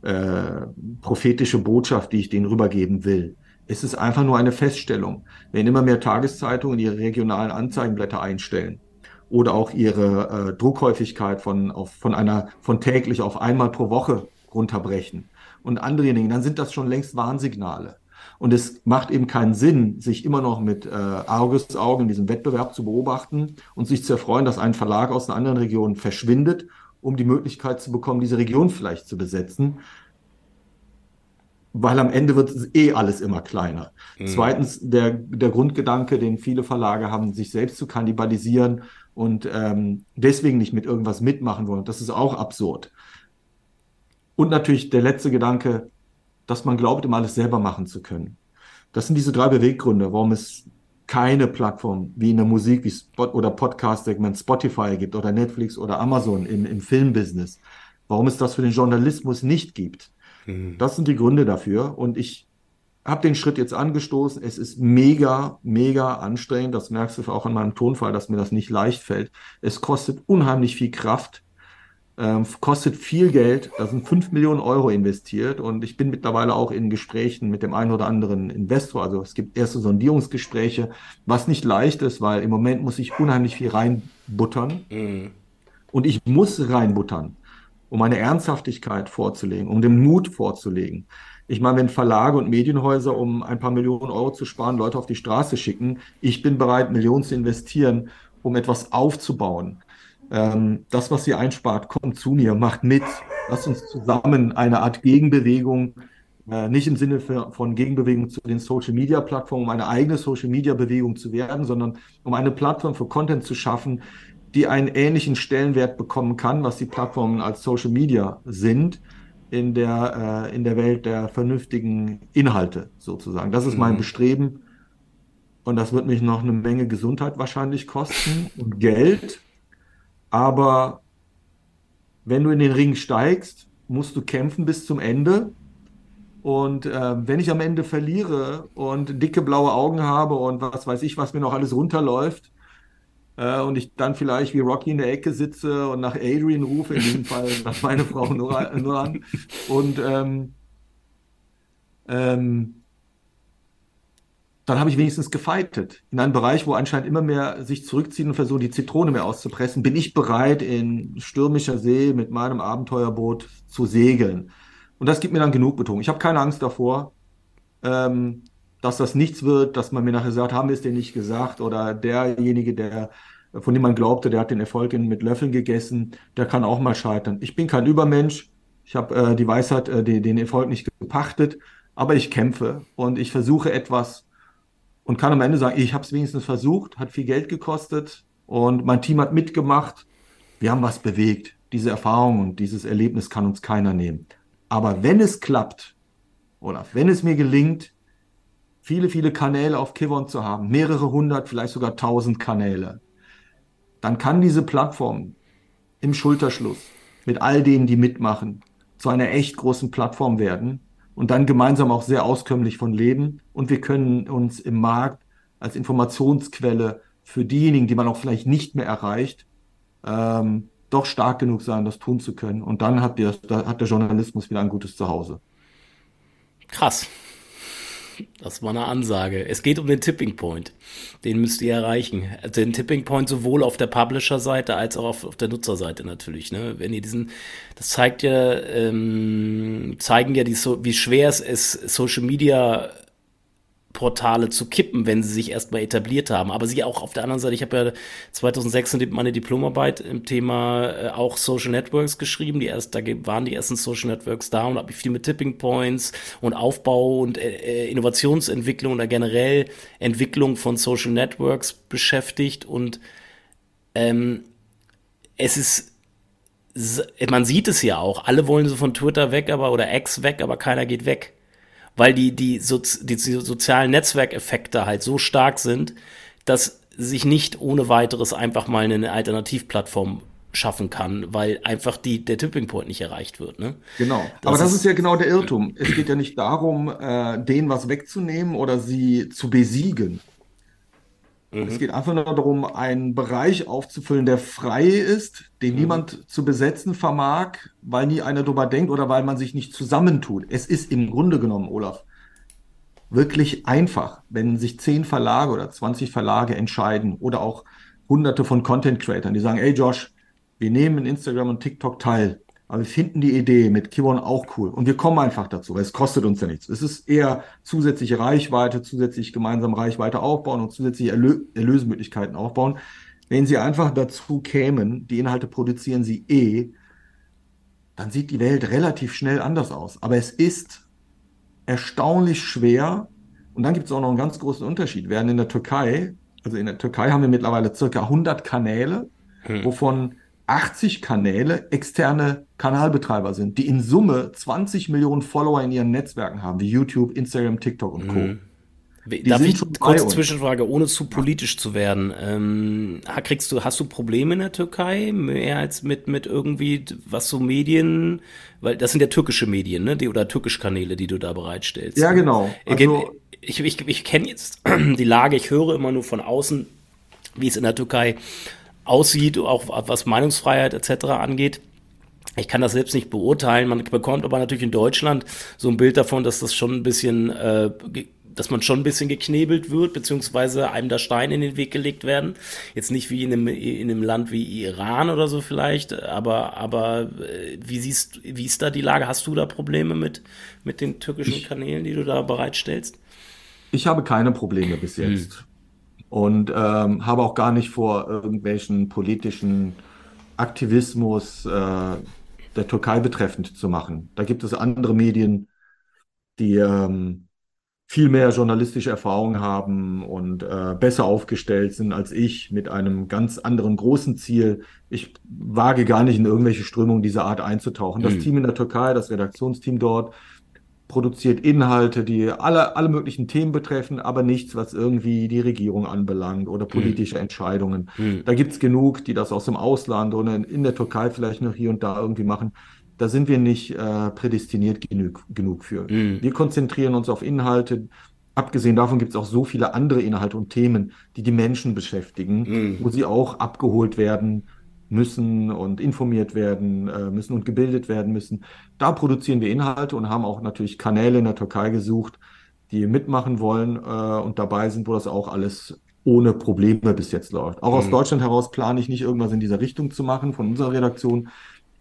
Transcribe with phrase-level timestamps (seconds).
[0.02, 0.66] äh,
[1.02, 3.36] prophetische Botschaft, die ich denen rübergeben will.
[3.68, 5.26] Es ist einfach nur eine Feststellung.
[5.52, 8.80] Wenn immer mehr Tageszeitungen ihre regionalen Anzeigenblätter einstellen
[9.30, 14.28] oder auch ihre äh, Druckhäufigkeit von, auf, von einer von täglich auf einmal pro Woche
[14.52, 15.30] runterbrechen
[15.62, 18.01] und andere Dinge, dann sind das schon längst Warnsignale.
[18.42, 22.74] Und es macht eben keinen Sinn, sich immer noch mit äh, Argusaugen in diesem Wettbewerb
[22.74, 26.66] zu beobachten und sich zu erfreuen, dass ein Verlag aus einer anderen Region verschwindet,
[27.02, 29.78] um die Möglichkeit zu bekommen, diese Region vielleicht zu besetzen.
[31.74, 33.92] Weil am Ende wird es eh alles immer kleiner.
[34.18, 34.26] Mhm.
[34.26, 38.82] Zweitens, der, der Grundgedanke, den viele Verlage haben, sich selbst zu kannibalisieren
[39.14, 41.86] und ähm, deswegen nicht mit irgendwas mitmachen wollen.
[41.86, 42.92] Das ist auch absurd.
[44.36, 45.92] Und natürlich der letzte Gedanke,
[46.52, 48.36] dass man glaubt, immer alles selber machen zu können.
[48.92, 50.66] Das sind diese drei Beweggründe, warum es
[51.08, 56.00] keine Plattform wie in der Musik wie Spot oder Podcast-Segment Spotify gibt oder Netflix oder
[56.00, 57.60] Amazon im, im Filmbusiness.
[58.10, 60.12] Warum es das für den Journalismus nicht gibt.
[60.46, 60.78] Mhm.
[60.78, 61.98] Das sind die Gründe dafür.
[61.98, 62.48] Und ich
[63.06, 64.44] habe den Schritt jetzt angestoßen.
[64.44, 66.76] Es ist mega, mega anstrengend.
[66.76, 69.32] Das merkst du auch an meinem Tonfall, dass mir das nicht leicht fällt.
[69.62, 71.44] Es kostet unheimlich viel Kraft
[72.22, 73.72] ähm, kostet viel Geld.
[73.80, 77.74] Da sind 5 Millionen Euro investiert und ich bin mittlerweile auch in Gesprächen mit dem
[77.74, 79.02] einen oder anderen Investor.
[79.02, 80.92] Also es gibt erste Sondierungsgespräche,
[81.26, 84.86] was nicht leicht ist, weil im Moment muss ich unheimlich viel reinbuttern.
[84.92, 85.32] Mhm.
[85.92, 87.36] Und ich muss reinbuttern,
[87.90, 91.08] um eine Ernsthaftigkeit vorzulegen, um den Mut vorzulegen.
[91.48, 95.08] Ich meine, wenn Verlage und Medienhäuser, um ein paar Millionen Euro zu sparen, Leute auf
[95.08, 98.10] die Straße schicken, ich bin bereit, Millionen zu investieren,
[98.44, 99.82] um etwas aufzubauen
[100.32, 103.04] ähm, das, was ihr einspart, kommt zu mir, macht mit,
[103.50, 105.96] lasst uns zusammen eine Art Gegenbewegung,
[106.50, 111.32] äh, nicht im Sinne für, von Gegenbewegung zu den Social-Media-Plattformen, um eine eigene Social-Media-Bewegung zu
[111.34, 114.02] werden, sondern um eine Plattform für Content zu schaffen,
[114.56, 119.02] die einen ähnlichen Stellenwert bekommen kann, was die Plattformen als Social Media sind,
[119.50, 123.52] in der, äh, in der Welt der vernünftigen Inhalte sozusagen.
[123.52, 123.98] Das ist mein mhm.
[123.98, 124.62] Bestreben
[125.64, 129.42] Und das wird mich noch eine Menge Gesundheit wahrscheinlich kosten und Geld.
[130.32, 131.02] Aber
[132.26, 135.52] wenn du in den Ring steigst, musst du kämpfen bis zum Ende.
[136.42, 141.04] Und äh, wenn ich am Ende verliere und dicke blaue Augen habe und was weiß
[141.04, 142.52] ich, was mir noch alles runterläuft,
[143.38, 146.96] äh, und ich dann vielleicht wie Rocky in der Ecke sitze und nach Adrian rufe,
[146.96, 149.24] in diesem Fall nach meiner Frau Nuran,
[149.68, 150.54] und ähm,
[152.08, 152.81] ähm,
[154.72, 156.02] dann habe ich wenigstens gefeitet.
[156.12, 159.84] In einem Bereich, wo anscheinend immer mehr sich zurückziehen und versuchen, die Zitrone mehr auszupressen,
[159.84, 164.52] bin ich bereit, in stürmischer See mit meinem Abenteuerboot zu segeln.
[164.98, 166.00] Und das gibt mir dann genug Betonung.
[166.00, 167.12] Ich habe keine Angst davor,
[167.84, 168.44] ähm,
[168.80, 171.60] dass das nichts wird, dass man mir nachher sagt, haben wir es dir nicht gesagt?
[171.60, 173.10] Oder derjenige, der,
[173.52, 176.96] von dem man glaubte, der hat den Erfolg mit Löffeln gegessen, der kann auch mal
[176.96, 177.40] scheitern.
[177.42, 178.50] Ich bin kein Übermensch.
[178.86, 181.58] Ich habe äh, die Weisheit, äh, die, den Erfolg nicht gepachtet,
[181.94, 184.31] aber ich kämpfe und ich versuche etwas
[185.12, 188.86] und kann am Ende sagen, ich habe es wenigstens versucht, hat viel Geld gekostet und
[188.86, 190.08] mein Team hat mitgemacht.
[190.62, 191.58] Wir haben was bewegt.
[191.74, 194.28] Diese Erfahrung und dieses Erlebnis kann uns keiner nehmen.
[194.70, 195.98] Aber wenn es klappt,
[196.62, 197.94] oder wenn es mir gelingt,
[198.80, 203.02] viele, viele Kanäle auf Kivon zu haben, mehrere hundert, vielleicht sogar tausend Kanäle,
[204.00, 205.36] dann kann diese Plattform
[206.00, 206.80] im Schulterschluss
[207.26, 208.62] mit all denen, die mitmachen,
[208.98, 210.80] zu einer echt großen Plattform werden,
[211.16, 213.42] und dann gemeinsam auch sehr auskömmlich von leben.
[213.54, 215.24] Und wir können uns im Markt
[215.60, 219.46] als Informationsquelle für diejenigen, die man auch vielleicht nicht mehr erreicht,
[220.06, 222.62] ähm, doch stark genug sein, das tun zu können.
[222.62, 225.40] Und dann hat der, hat der Journalismus wieder ein gutes Zuhause.
[226.68, 227.08] Krass.
[228.42, 229.48] Das war eine Ansage.
[229.48, 230.74] Es geht um den Tipping Point.
[231.24, 232.30] Den müsst ihr erreichen.
[232.42, 236.52] Also den Tipping Point sowohl auf der Publisher-Seite als auch auf, auf der Nutzerseite natürlich.
[236.52, 236.76] Ne?
[236.78, 237.32] Wenn ihr diesen,
[237.76, 242.92] das zeigt ja, ähm, zeigen ja die, so, wie schwer es ist, Social Media
[243.94, 246.52] Portale zu kippen, wenn sie sich erstmal etabliert haben.
[246.52, 247.92] Aber sie auch auf der anderen Seite, ich habe ja
[248.32, 252.60] 2006 meine Diplomarbeit im Thema äh, auch Social Networks geschrieben.
[252.60, 255.58] Die erst, da waren die ersten Social Networks da und habe mich viel mit Tipping
[255.58, 259.66] Points und Aufbau und äh, äh Innovationsentwicklung oder generell
[260.00, 263.00] Entwicklung von Social Networks beschäftigt und
[263.96, 264.44] ähm,
[265.38, 265.92] es ist
[267.30, 270.42] man sieht es ja auch, alle wollen so von Twitter weg, aber oder X weg,
[270.42, 271.34] aber keiner geht weg
[271.96, 275.94] weil die, die, Sozi die sozialen Netzwerkeffekte halt so stark sind,
[276.46, 280.22] dass sich nicht ohne weiteres einfach mal eine Alternativplattform
[280.54, 283.60] schaffen kann, weil einfach die, der Tipping Point nicht erreicht wird.
[283.60, 283.76] Ne?
[283.98, 284.24] Genau.
[284.42, 285.76] Das Aber das ist, ist, ja genau der Irrtum.
[285.78, 290.20] Es geht ja nicht darum, äh, denen was wegzunehmen oder sie zu besiegen.
[291.52, 291.68] Mhm.
[291.68, 295.80] Es geht einfach nur darum, einen Bereich aufzufüllen, der frei ist, den mhm.
[295.80, 300.46] niemand zu besetzen vermag, weil nie einer drüber denkt oder weil man sich nicht zusammentut.
[300.50, 302.04] Es ist im Grunde genommen, Olaf,
[303.10, 307.66] wirklich einfach, wenn sich zehn Verlage oder 20 Verlage entscheiden oder auch
[308.08, 310.14] hunderte von Content Creators, die sagen, ey Josh,
[310.60, 312.42] wir nehmen Instagram und TikTok teil.
[312.72, 314.70] Aber wir finden die Idee mit Kibon auch cool.
[314.70, 316.70] Und wir kommen einfach dazu, weil es kostet uns ja nichts.
[316.70, 322.78] Es ist eher zusätzliche Reichweite, zusätzlich gemeinsam Reichweite aufbauen und zusätzliche Erlö Erlösmöglichkeiten aufbauen.
[323.28, 326.72] Wenn sie einfach dazu kämen, die Inhalte produzieren sie eh,
[327.98, 330.02] dann sieht die Welt relativ schnell anders aus.
[330.02, 330.88] Aber es ist
[331.66, 333.10] erstaunlich schwer.
[333.54, 335.10] Und dann gibt es auch noch einen ganz großen Unterschied.
[335.10, 339.10] Während in der Türkei, also in der Türkei haben wir mittlerweile circa 100 Kanäle,
[339.42, 339.66] hm.
[339.66, 340.16] wovon
[340.48, 346.60] 80 Kanäle externe Kanalbetreiber sind, die in Summe 20 Millionen Follower in ihren Netzwerken haben,
[346.60, 348.20] wie YouTube, Instagram, TikTok und Co.
[348.20, 348.40] Mhm.
[349.06, 352.14] Die Darf ich kurz Zwischenfrage, ohne zu politisch zu werden?
[352.20, 357.28] Ähm, kriegst du, hast du Probleme in der Türkei mehr als mit mit irgendwie was
[357.28, 358.22] so Medien,
[358.62, 361.98] weil das sind ja türkische Medien, ne, die oder türkische Kanäle, die du da bereitstellst.
[361.98, 362.54] Ja, genau.
[362.68, 363.12] Also,
[363.42, 366.68] ich ich, ich, ich kenne jetzt die Lage, ich höre immer nur von außen,
[367.36, 368.18] wie es in der Türkei
[368.84, 371.06] aussieht, auch was Meinungsfreiheit etc.
[371.06, 371.62] angeht.
[372.38, 373.68] Ich kann das selbst nicht beurteilen.
[373.68, 375.26] Man bekommt aber natürlich in Deutschland
[375.58, 377.72] so ein Bild davon, dass das schon ein bisschen, äh,
[378.34, 382.06] dass man schon ein bisschen geknebelt wird, beziehungsweise einem da Steine in den Weg gelegt
[382.06, 382.36] werden.
[382.74, 387.10] Jetzt nicht wie in einem, in einem Land wie Iran oder so vielleicht, aber, aber
[387.20, 389.08] äh, wie siehst, wie ist da die Lage?
[389.08, 390.22] Hast du da Probleme mit,
[390.64, 392.98] mit den türkischen Kanälen, die du da bereitstellst?
[393.74, 395.12] Ich habe keine Probleme bis hm.
[395.12, 395.44] jetzt.
[396.12, 399.74] Und ähm, habe auch gar nicht vor, irgendwelchen politischen
[400.36, 404.12] Aktivismus äh, der Türkei betreffend zu machen.
[404.16, 405.48] Da gibt es andere Medien,
[406.38, 407.30] die ähm,
[407.88, 413.38] viel mehr journalistische Erfahrung haben und äh, besser aufgestellt sind als ich mit einem ganz
[413.38, 414.64] anderen großen Ziel.
[414.90, 418.02] Ich wage gar nicht in irgendwelche Strömungen dieser Art einzutauchen.
[418.02, 418.20] Das mhm.
[418.20, 420.14] Team in der Türkei, das Redaktionsteam dort,
[420.92, 426.50] produziert Inhalte, die alle, alle möglichen Themen betreffen, aber nichts, was irgendwie die Regierung anbelangt
[426.50, 427.22] oder politische mhm.
[427.22, 427.90] Entscheidungen.
[427.98, 428.24] Mhm.
[428.26, 431.56] Da gibt's genug, die das aus dem Ausland oder in, in, der Türkei vielleicht noch
[431.56, 432.52] hier und da irgendwie machen.
[432.98, 435.84] Da sind wir nicht äh, prädestiniert genug, genug für.
[435.90, 436.22] Mhm.
[436.22, 437.88] Wir konzentrieren uns auf Inhalte.
[438.36, 442.42] Abgesehen davon gibt es auch so viele andere Inhalte und Themen, die die Menschen beschäftigen,
[442.42, 442.78] mhm.
[442.82, 444.44] wo sie auch abgeholt werden
[444.92, 448.44] müssen und informiert werden äh, müssen und gebildet werden müssen.
[448.78, 452.20] Da produzieren wir Inhalte und haben auch natürlich Kanäle in der Türkei gesucht,
[452.72, 457.32] die mitmachen wollen äh, und dabei sind, wo das auch alles ohne Probleme bis jetzt
[457.32, 457.64] läuft.
[457.64, 457.78] Auch mhm.
[457.78, 461.30] aus Deutschland heraus plane ich nicht irgendwas in dieser Richtung zu machen von unserer Redaktion.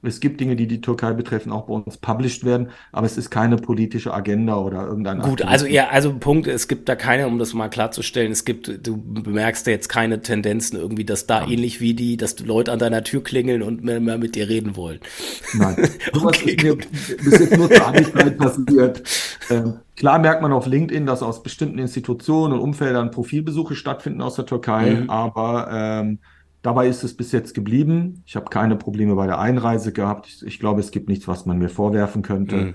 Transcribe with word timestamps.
Es 0.03 0.20
gibt 0.20 0.40
Dinge, 0.40 0.57
die 0.57 0.66
die 0.66 0.80
Türkei 0.80 1.12
betreffen, 1.12 1.53
auch 1.53 1.66
bei 1.66 1.74
uns 1.74 1.98
published 1.98 2.44
werden, 2.44 2.70
aber 2.90 3.07
es 3.07 3.18
ist 3.18 3.30
keine 3.30 3.57
politische 3.57 4.14
Agenda 4.14 4.57
oder 4.57 4.86
irgendein. 4.86 5.20
Gut, 5.20 5.42
also 5.42 5.66
ja, 5.66 5.88
also 5.88 6.14
Punkt, 6.14 6.46
es 6.46 6.68
gibt 6.68 6.88
da 6.88 6.96
keine, 6.96 7.26
um 7.26 7.38
das 7.38 7.53
mal 7.53 7.68
klarzustellen, 7.68 8.32
es 8.32 8.46
gibt, 8.46 8.86
du 8.86 8.96
bemerkst 8.96 9.66
ja 9.66 9.72
jetzt 9.72 9.88
keine 9.88 10.22
Tendenzen 10.22 10.78
irgendwie, 10.78 11.05
dass 11.05 11.26
da 11.26 11.42
ja. 11.42 11.51
ähnlich 11.51 11.82
wie 11.82 11.92
die, 11.92 12.16
dass 12.16 12.38
Leute 12.40 12.72
an 12.72 12.78
deiner 12.78 13.05
Tür 13.05 13.22
klingeln 13.22 13.62
und 13.62 13.84
mehr, 13.84 14.01
mehr 14.01 14.16
mit 14.16 14.36
dir 14.36 14.48
reden 14.48 14.74
wollen. 14.74 15.01
Nein, 15.53 15.76
okay, 16.14 16.53
ist 16.53 16.62
mir 16.62 16.76
bis 16.76 17.38
jetzt 17.38 17.57
nur 17.59 17.70
zur 17.70 17.86
Anigkeit 17.86 18.38
passiert. 18.38 19.03
Ähm, 19.51 19.74
klar 19.96 20.18
merkt 20.18 20.40
man 20.40 20.53
auf 20.53 20.66
LinkedIn, 20.66 21.05
dass 21.05 21.22
aus 21.22 21.42
bestimmten 21.42 21.78
Institutionen 21.78 22.55
und 22.55 22.61
Umfeldern 22.61 23.11
Profilbesuche 23.11 23.74
stattfinden 23.74 24.22
aus 24.22 24.36
der 24.36 24.46
Türkei, 24.46 24.92
mhm. 24.92 25.11
aber 25.11 25.68
ähm, 25.70 26.18
Dabei 26.62 26.88
ist 26.88 27.02
es 27.04 27.16
bis 27.16 27.32
jetzt 27.32 27.54
geblieben. 27.54 28.22
Ich 28.26 28.36
habe 28.36 28.50
keine 28.50 28.76
Probleme 28.76 29.14
bei 29.14 29.26
der 29.26 29.38
Einreise 29.38 29.92
gehabt. 29.92 30.26
Ich, 30.26 30.46
ich 30.46 30.58
glaube, 30.58 30.80
es 30.80 30.90
gibt 30.90 31.08
nichts, 31.08 31.26
was 31.26 31.46
man 31.46 31.58
mir 31.58 31.70
vorwerfen 31.70 32.22
könnte. 32.22 32.56
Mhm. 32.56 32.74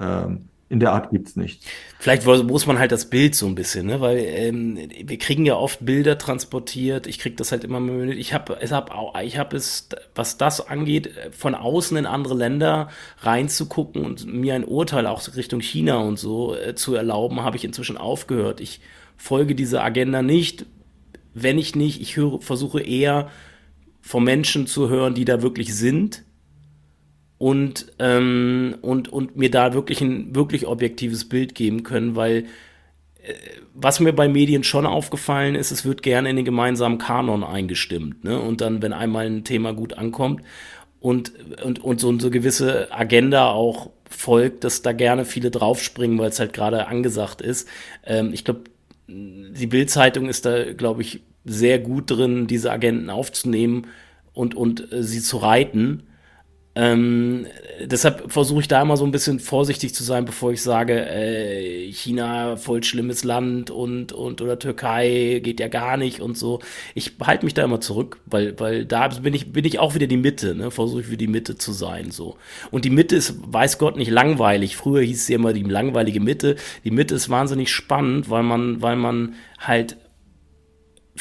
Ähm, 0.00 0.48
in 0.72 0.80
der 0.80 0.92
Art 0.92 1.10
gibt's 1.10 1.36
nichts. 1.36 1.66
Vielleicht 1.98 2.26
muss 2.26 2.66
man 2.66 2.78
halt 2.78 2.92
das 2.92 3.10
Bild 3.10 3.34
so 3.34 3.46
ein 3.46 3.54
bisschen, 3.54 3.84
ne? 3.84 4.00
weil 4.00 4.16
ähm, 4.16 4.78
wir 5.04 5.18
kriegen 5.18 5.44
ja 5.44 5.54
oft 5.54 5.84
Bilder 5.84 6.16
transportiert. 6.16 7.06
Ich 7.06 7.18
krieg 7.18 7.36
das 7.36 7.52
halt 7.52 7.62
immer 7.62 7.78
mit. 7.78 8.16
Ich 8.16 8.32
habe 8.32 8.56
es 8.58 8.72
hab 8.72 8.90
ich 9.22 9.36
habe 9.36 9.54
es, 9.54 9.90
was 10.14 10.38
das 10.38 10.66
angeht, 10.66 11.10
von 11.30 11.54
außen 11.54 11.94
in 11.98 12.06
andere 12.06 12.34
Länder 12.34 12.88
reinzugucken 13.18 14.02
und 14.02 14.26
mir 14.26 14.54
ein 14.54 14.64
Urteil 14.64 15.06
auch 15.06 15.22
Richtung 15.36 15.60
China 15.60 15.98
und 15.98 16.18
so 16.18 16.56
äh, 16.56 16.74
zu 16.74 16.94
erlauben, 16.94 17.42
habe 17.42 17.58
ich 17.58 17.64
inzwischen 17.64 17.98
aufgehört. 17.98 18.62
Ich 18.62 18.80
folge 19.18 19.54
dieser 19.54 19.84
Agenda 19.84 20.22
nicht, 20.22 20.64
wenn 21.34 21.58
ich 21.58 21.74
nicht, 21.74 22.00
ich 22.00 22.16
höre, 22.16 22.40
versuche 22.40 22.80
eher 22.80 23.30
von 24.00 24.24
Menschen 24.24 24.66
zu 24.66 24.88
hören, 24.88 25.14
die 25.14 25.24
da 25.24 25.42
wirklich 25.42 25.74
sind 25.74 26.24
und, 27.38 27.86
ähm, 27.98 28.76
und, 28.82 29.08
und 29.08 29.36
mir 29.36 29.50
da 29.50 29.74
wirklich 29.74 30.00
ein 30.00 30.34
wirklich 30.34 30.66
objektives 30.66 31.28
Bild 31.28 31.54
geben 31.54 31.82
können, 31.82 32.16
weil 32.16 32.44
äh, 33.22 33.34
was 33.74 34.00
mir 34.00 34.12
bei 34.12 34.28
Medien 34.28 34.64
schon 34.64 34.86
aufgefallen 34.86 35.54
ist, 35.54 35.70
es 35.70 35.84
wird 35.84 36.02
gerne 36.02 36.30
in 36.30 36.36
den 36.36 36.44
gemeinsamen 36.44 36.98
Kanon 36.98 37.44
eingestimmt. 37.44 38.24
Ne? 38.24 38.38
Und 38.40 38.60
dann, 38.60 38.82
wenn 38.82 38.92
einmal 38.92 39.26
ein 39.26 39.44
Thema 39.44 39.72
gut 39.72 39.94
ankommt 39.94 40.42
und, 41.00 41.32
und, 41.64 41.82
und 41.82 42.00
so 42.00 42.08
eine 42.10 42.30
gewisse 42.30 42.92
Agenda 42.92 43.50
auch 43.50 43.90
folgt, 44.08 44.64
dass 44.64 44.82
da 44.82 44.92
gerne 44.92 45.24
viele 45.24 45.50
draufspringen, 45.50 46.18
weil 46.18 46.28
es 46.28 46.38
halt 46.38 46.52
gerade 46.52 46.86
angesagt 46.86 47.40
ist. 47.40 47.68
Ähm, 48.04 48.32
ich 48.32 48.44
glaube, 48.44 48.64
die 49.12 49.66
Bild-Zeitung 49.66 50.28
ist 50.28 50.46
da, 50.46 50.72
glaube 50.72 51.02
ich, 51.02 51.22
sehr 51.44 51.78
gut 51.78 52.10
drin, 52.10 52.46
diese 52.46 52.70
Agenten 52.70 53.10
aufzunehmen 53.10 53.88
und, 54.32 54.54
und 54.54 54.92
äh, 54.92 55.02
sie 55.02 55.20
zu 55.20 55.38
reiten. 55.38 56.04
Ähm, 56.74 57.46
deshalb 57.84 58.32
versuche 58.32 58.62
ich 58.62 58.68
da 58.68 58.80
immer 58.80 58.96
so 58.96 59.04
ein 59.04 59.10
bisschen 59.10 59.40
vorsichtig 59.40 59.94
zu 59.94 60.04
sein, 60.04 60.24
bevor 60.24 60.52
ich 60.52 60.62
sage, 60.62 61.06
äh, 61.06 61.90
China 61.92 62.56
voll 62.56 62.82
schlimmes 62.82 63.24
Land 63.24 63.70
und, 63.70 64.12
und 64.12 64.40
oder 64.40 64.58
Türkei 64.58 65.40
geht 65.42 65.60
ja 65.60 65.68
gar 65.68 65.98
nicht 65.98 66.20
und 66.20 66.38
so. 66.38 66.60
Ich 66.94 67.12
halte 67.22 67.44
mich 67.44 67.52
da 67.52 67.62
immer 67.62 67.80
zurück, 67.80 68.20
weil, 68.24 68.58
weil 68.58 68.86
da 68.86 69.08
bin 69.08 69.34
ich, 69.34 69.52
bin 69.52 69.66
ich 69.66 69.80
auch 69.80 69.94
wieder 69.94 70.06
die 70.06 70.16
Mitte, 70.16 70.54
ne? 70.54 70.70
Versuche 70.70 71.02
ich 71.02 71.06
für 71.08 71.18
die 71.18 71.26
Mitte 71.26 71.58
zu 71.58 71.72
sein. 71.72 72.10
so. 72.10 72.36
Und 72.70 72.86
die 72.86 72.90
Mitte 72.90 73.16
ist, 73.16 73.34
weiß 73.44 73.76
Gott, 73.76 73.96
nicht 73.96 74.10
langweilig. 74.10 74.76
Früher 74.76 75.02
hieß 75.02 75.26
sie 75.26 75.34
immer 75.34 75.52
die 75.52 75.62
langweilige 75.64 76.20
Mitte. 76.20 76.56
Die 76.84 76.90
Mitte 76.90 77.14
ist 77.14 77.28
wahnsinnig 77.28 77.70
spannend, 77.70 78.30
weil 78.30 78.44
man, 78.44 78.80
weil 78.80 78.96
man 78.96 79.34
halt 79.58 79.96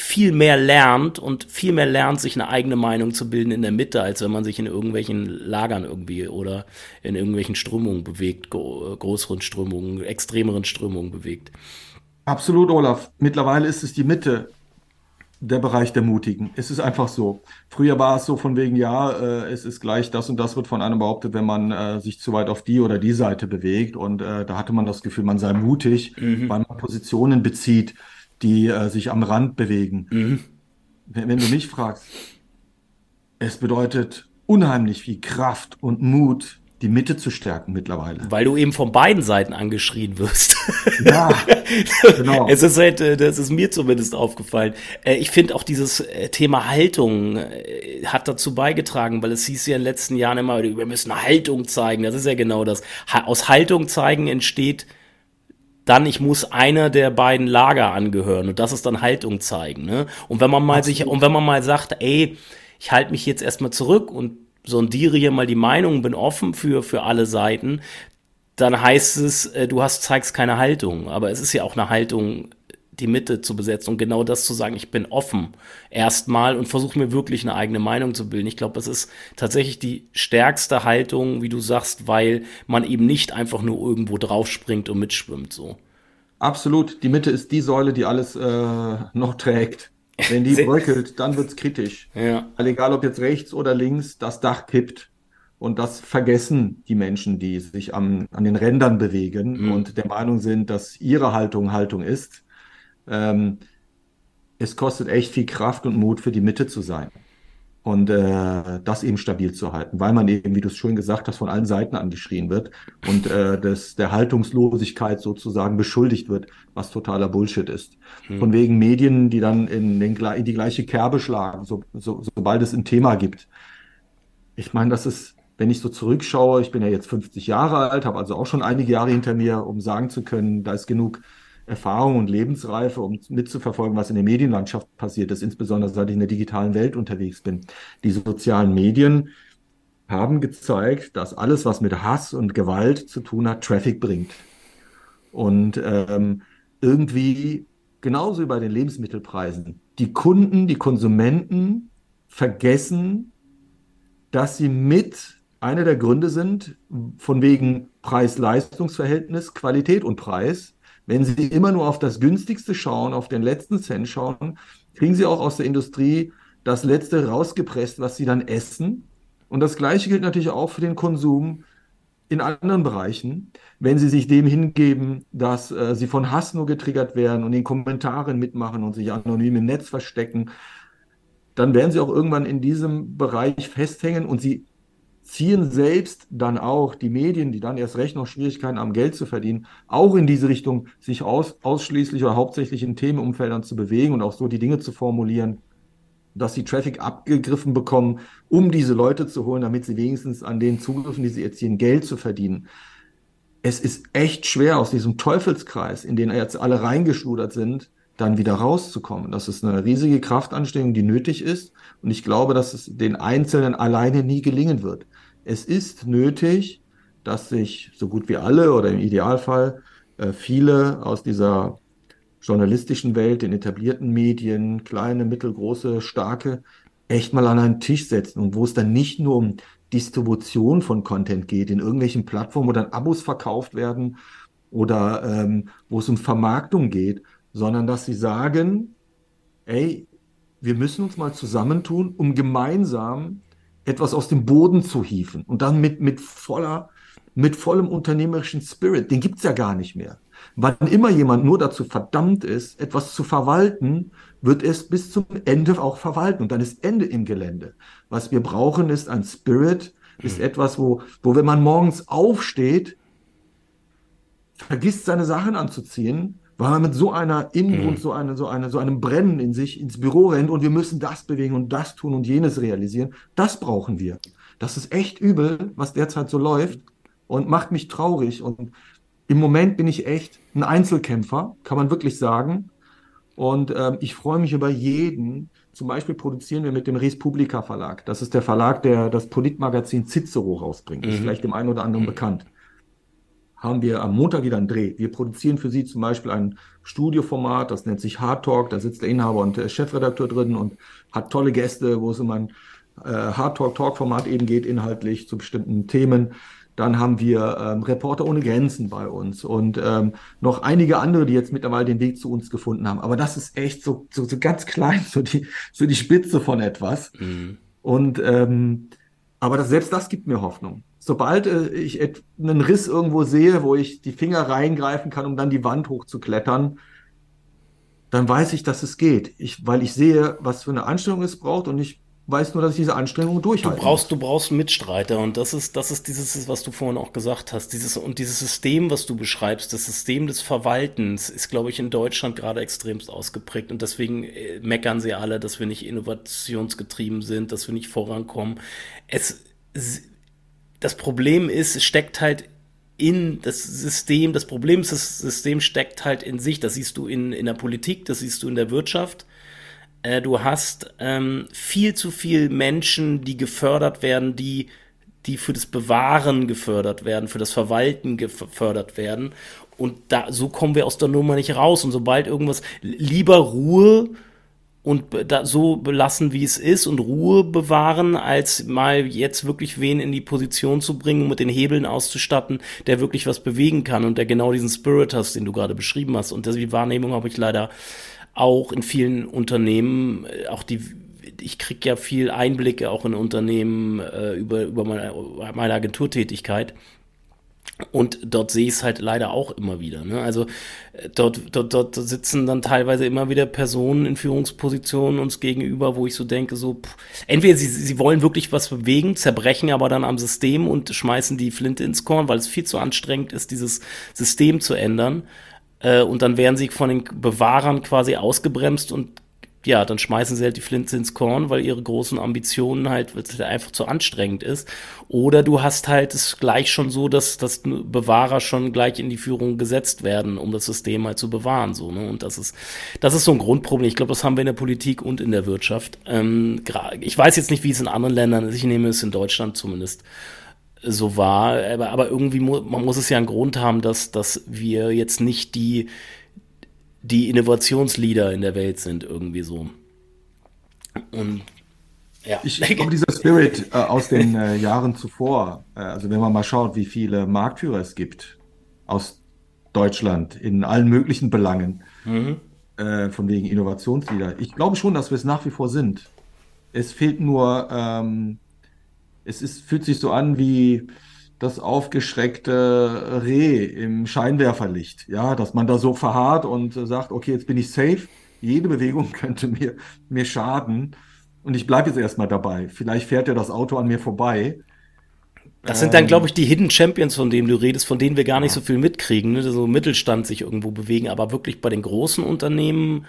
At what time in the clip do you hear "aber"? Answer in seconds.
71.09-71.29, 312.99-313.15, 319.39-319.57, 409.71-409.89, 441.63-441.89, 441.89-442.09, 491.09-491.31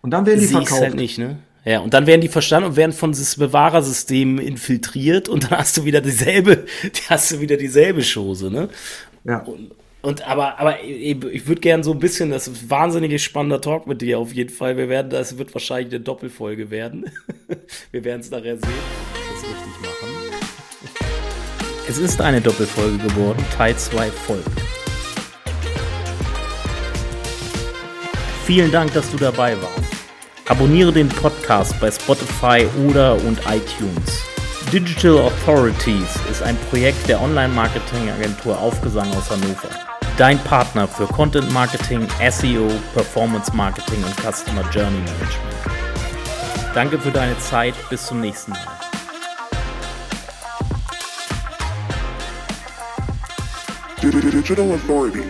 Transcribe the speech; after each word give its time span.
Und 0.00 0.12
dann 0.12 0.24
werden 0.24 0.40
die 0.40 0.46
verkauft. 0.46 0.80
Halt 0.80 0.94
nicht, 0.94 1.18
ne? 1.18 1.40
Ja, 1.64 1.80
und 1.80 1.92
dann 1.92 2.06
werden 2.06 2.22
die 2.22 2.28
verstanden 2.28 2.70
und 2.70 2.76
werden 2.76 2.92
von 2.92 3.12
dieses 3.12 3.36
Bewahrersystem 3.36 4.38
infiltriert 4.38 5.28
und 5.28 5.44
dann 5.44 5.58
hast 5.58 5.76
du 5.76 5.84
wieder 5.84 6.00
dieselbe, 6.00 6.64
hast 7.08 7.32
du 7.32 7.40
wieder 7.40 7.56
dieselbe 7.56 8.02
Chose, 8.02 8.50
ne? 8.50 8.68
Ja. 9.24 9.40
Und, 9.40 9.72
und 10.02 10.26
aber, 10.26 10.58
aber 10.58 10.82
ich 10.82 11.46
würde 11.46 11.60
gerne 11.60 11.84
so 11.84 11.92
ein 11.92 11.98
bisschen, 11.98 12.30
das 12.30 12.48
ist 12.48 12.62
ein 12.62 12.70
wahnsinnig 12.70 13.22
spannender 13.22 13.60
Talk 13.60 13.86
mit 13.86 14.00
dir 14.00 14.18
auf 14.18 14.32
jeden 14.32 14.48
Fall. 14.48 14.78
Wir 14.78 14.88
werden, 14.88 15.10
das 15.10 15.36
wird 15.36 15.52
wahrscheinlich 15.52 15.92
eine 15.92 16.02
Doppelfolge 16.02 16.70
werden. 16.70 17.10
Wir 17.92 18.04
werden 18.04 18.20
es 18.20 18.30
nachher 18.30 18.56
sehen, 18.56 18.62
das 18.62 19.42
richtig 19.42 19.80
machen. 19.82 20.08
Es 21.86 21.98
ist 21.98 22.20
eine 22.22 22.40
Doppelfolge 22.40 22.96
geworden, 22.98 23.44
Teil 23.54 23.76
2 23.76 24.06
folgt. 24.10 24.48
Vielen 28.46 28.72
Dank, 28.72 28.94
dass 28.94 29.10
du 29.10 29.18
dabei 29.18 29.60
warst. 29.60 29.89
Abonniere 30.50 30.92
den 30.92 31.08
Podcast 31.08 31.78
bei 31.78 31.92
Spotify 31.92 32.66
oder 32.84 33.14
und 33.24 33.38
iTunes. 33.48 34.24
Digital 34.72 35.18
Authorities 35.18 36.18
ist 36.28 36.42
ein 36.42 36.56
Projekt 36.70 37.08
der 37.08 37.22
Online-Marketing-Agentur 37.22 38.58
Aufgesang 38.58 39.08
aus 39.14 39.30
Hannover. 39.30 39.68
Dein 40.18 40.40
Partner 40.40 40.88
für 40.88 41.06
Content 41.06 41.52
Marketing, 41.52 42.04
SEO, 42.32 42.68
Performance 42.94 43.54
Marketing 43.54 44.02
und 44.02 44.12
Customer 44.16 44.68
Journey 44.72 44.98
Management. 44.98 45.56
Danke 46.74 46.98
für 46.98 47.12
deine 47.12 47.38
Zeit. 47.38 47.74
Bis 47.88 48.06
zum 48.06 48.20
nächsten 48.20 48.50
Mal. 48.50 48.66
Digital 54.02 54.72
Authority. 54.72 55.22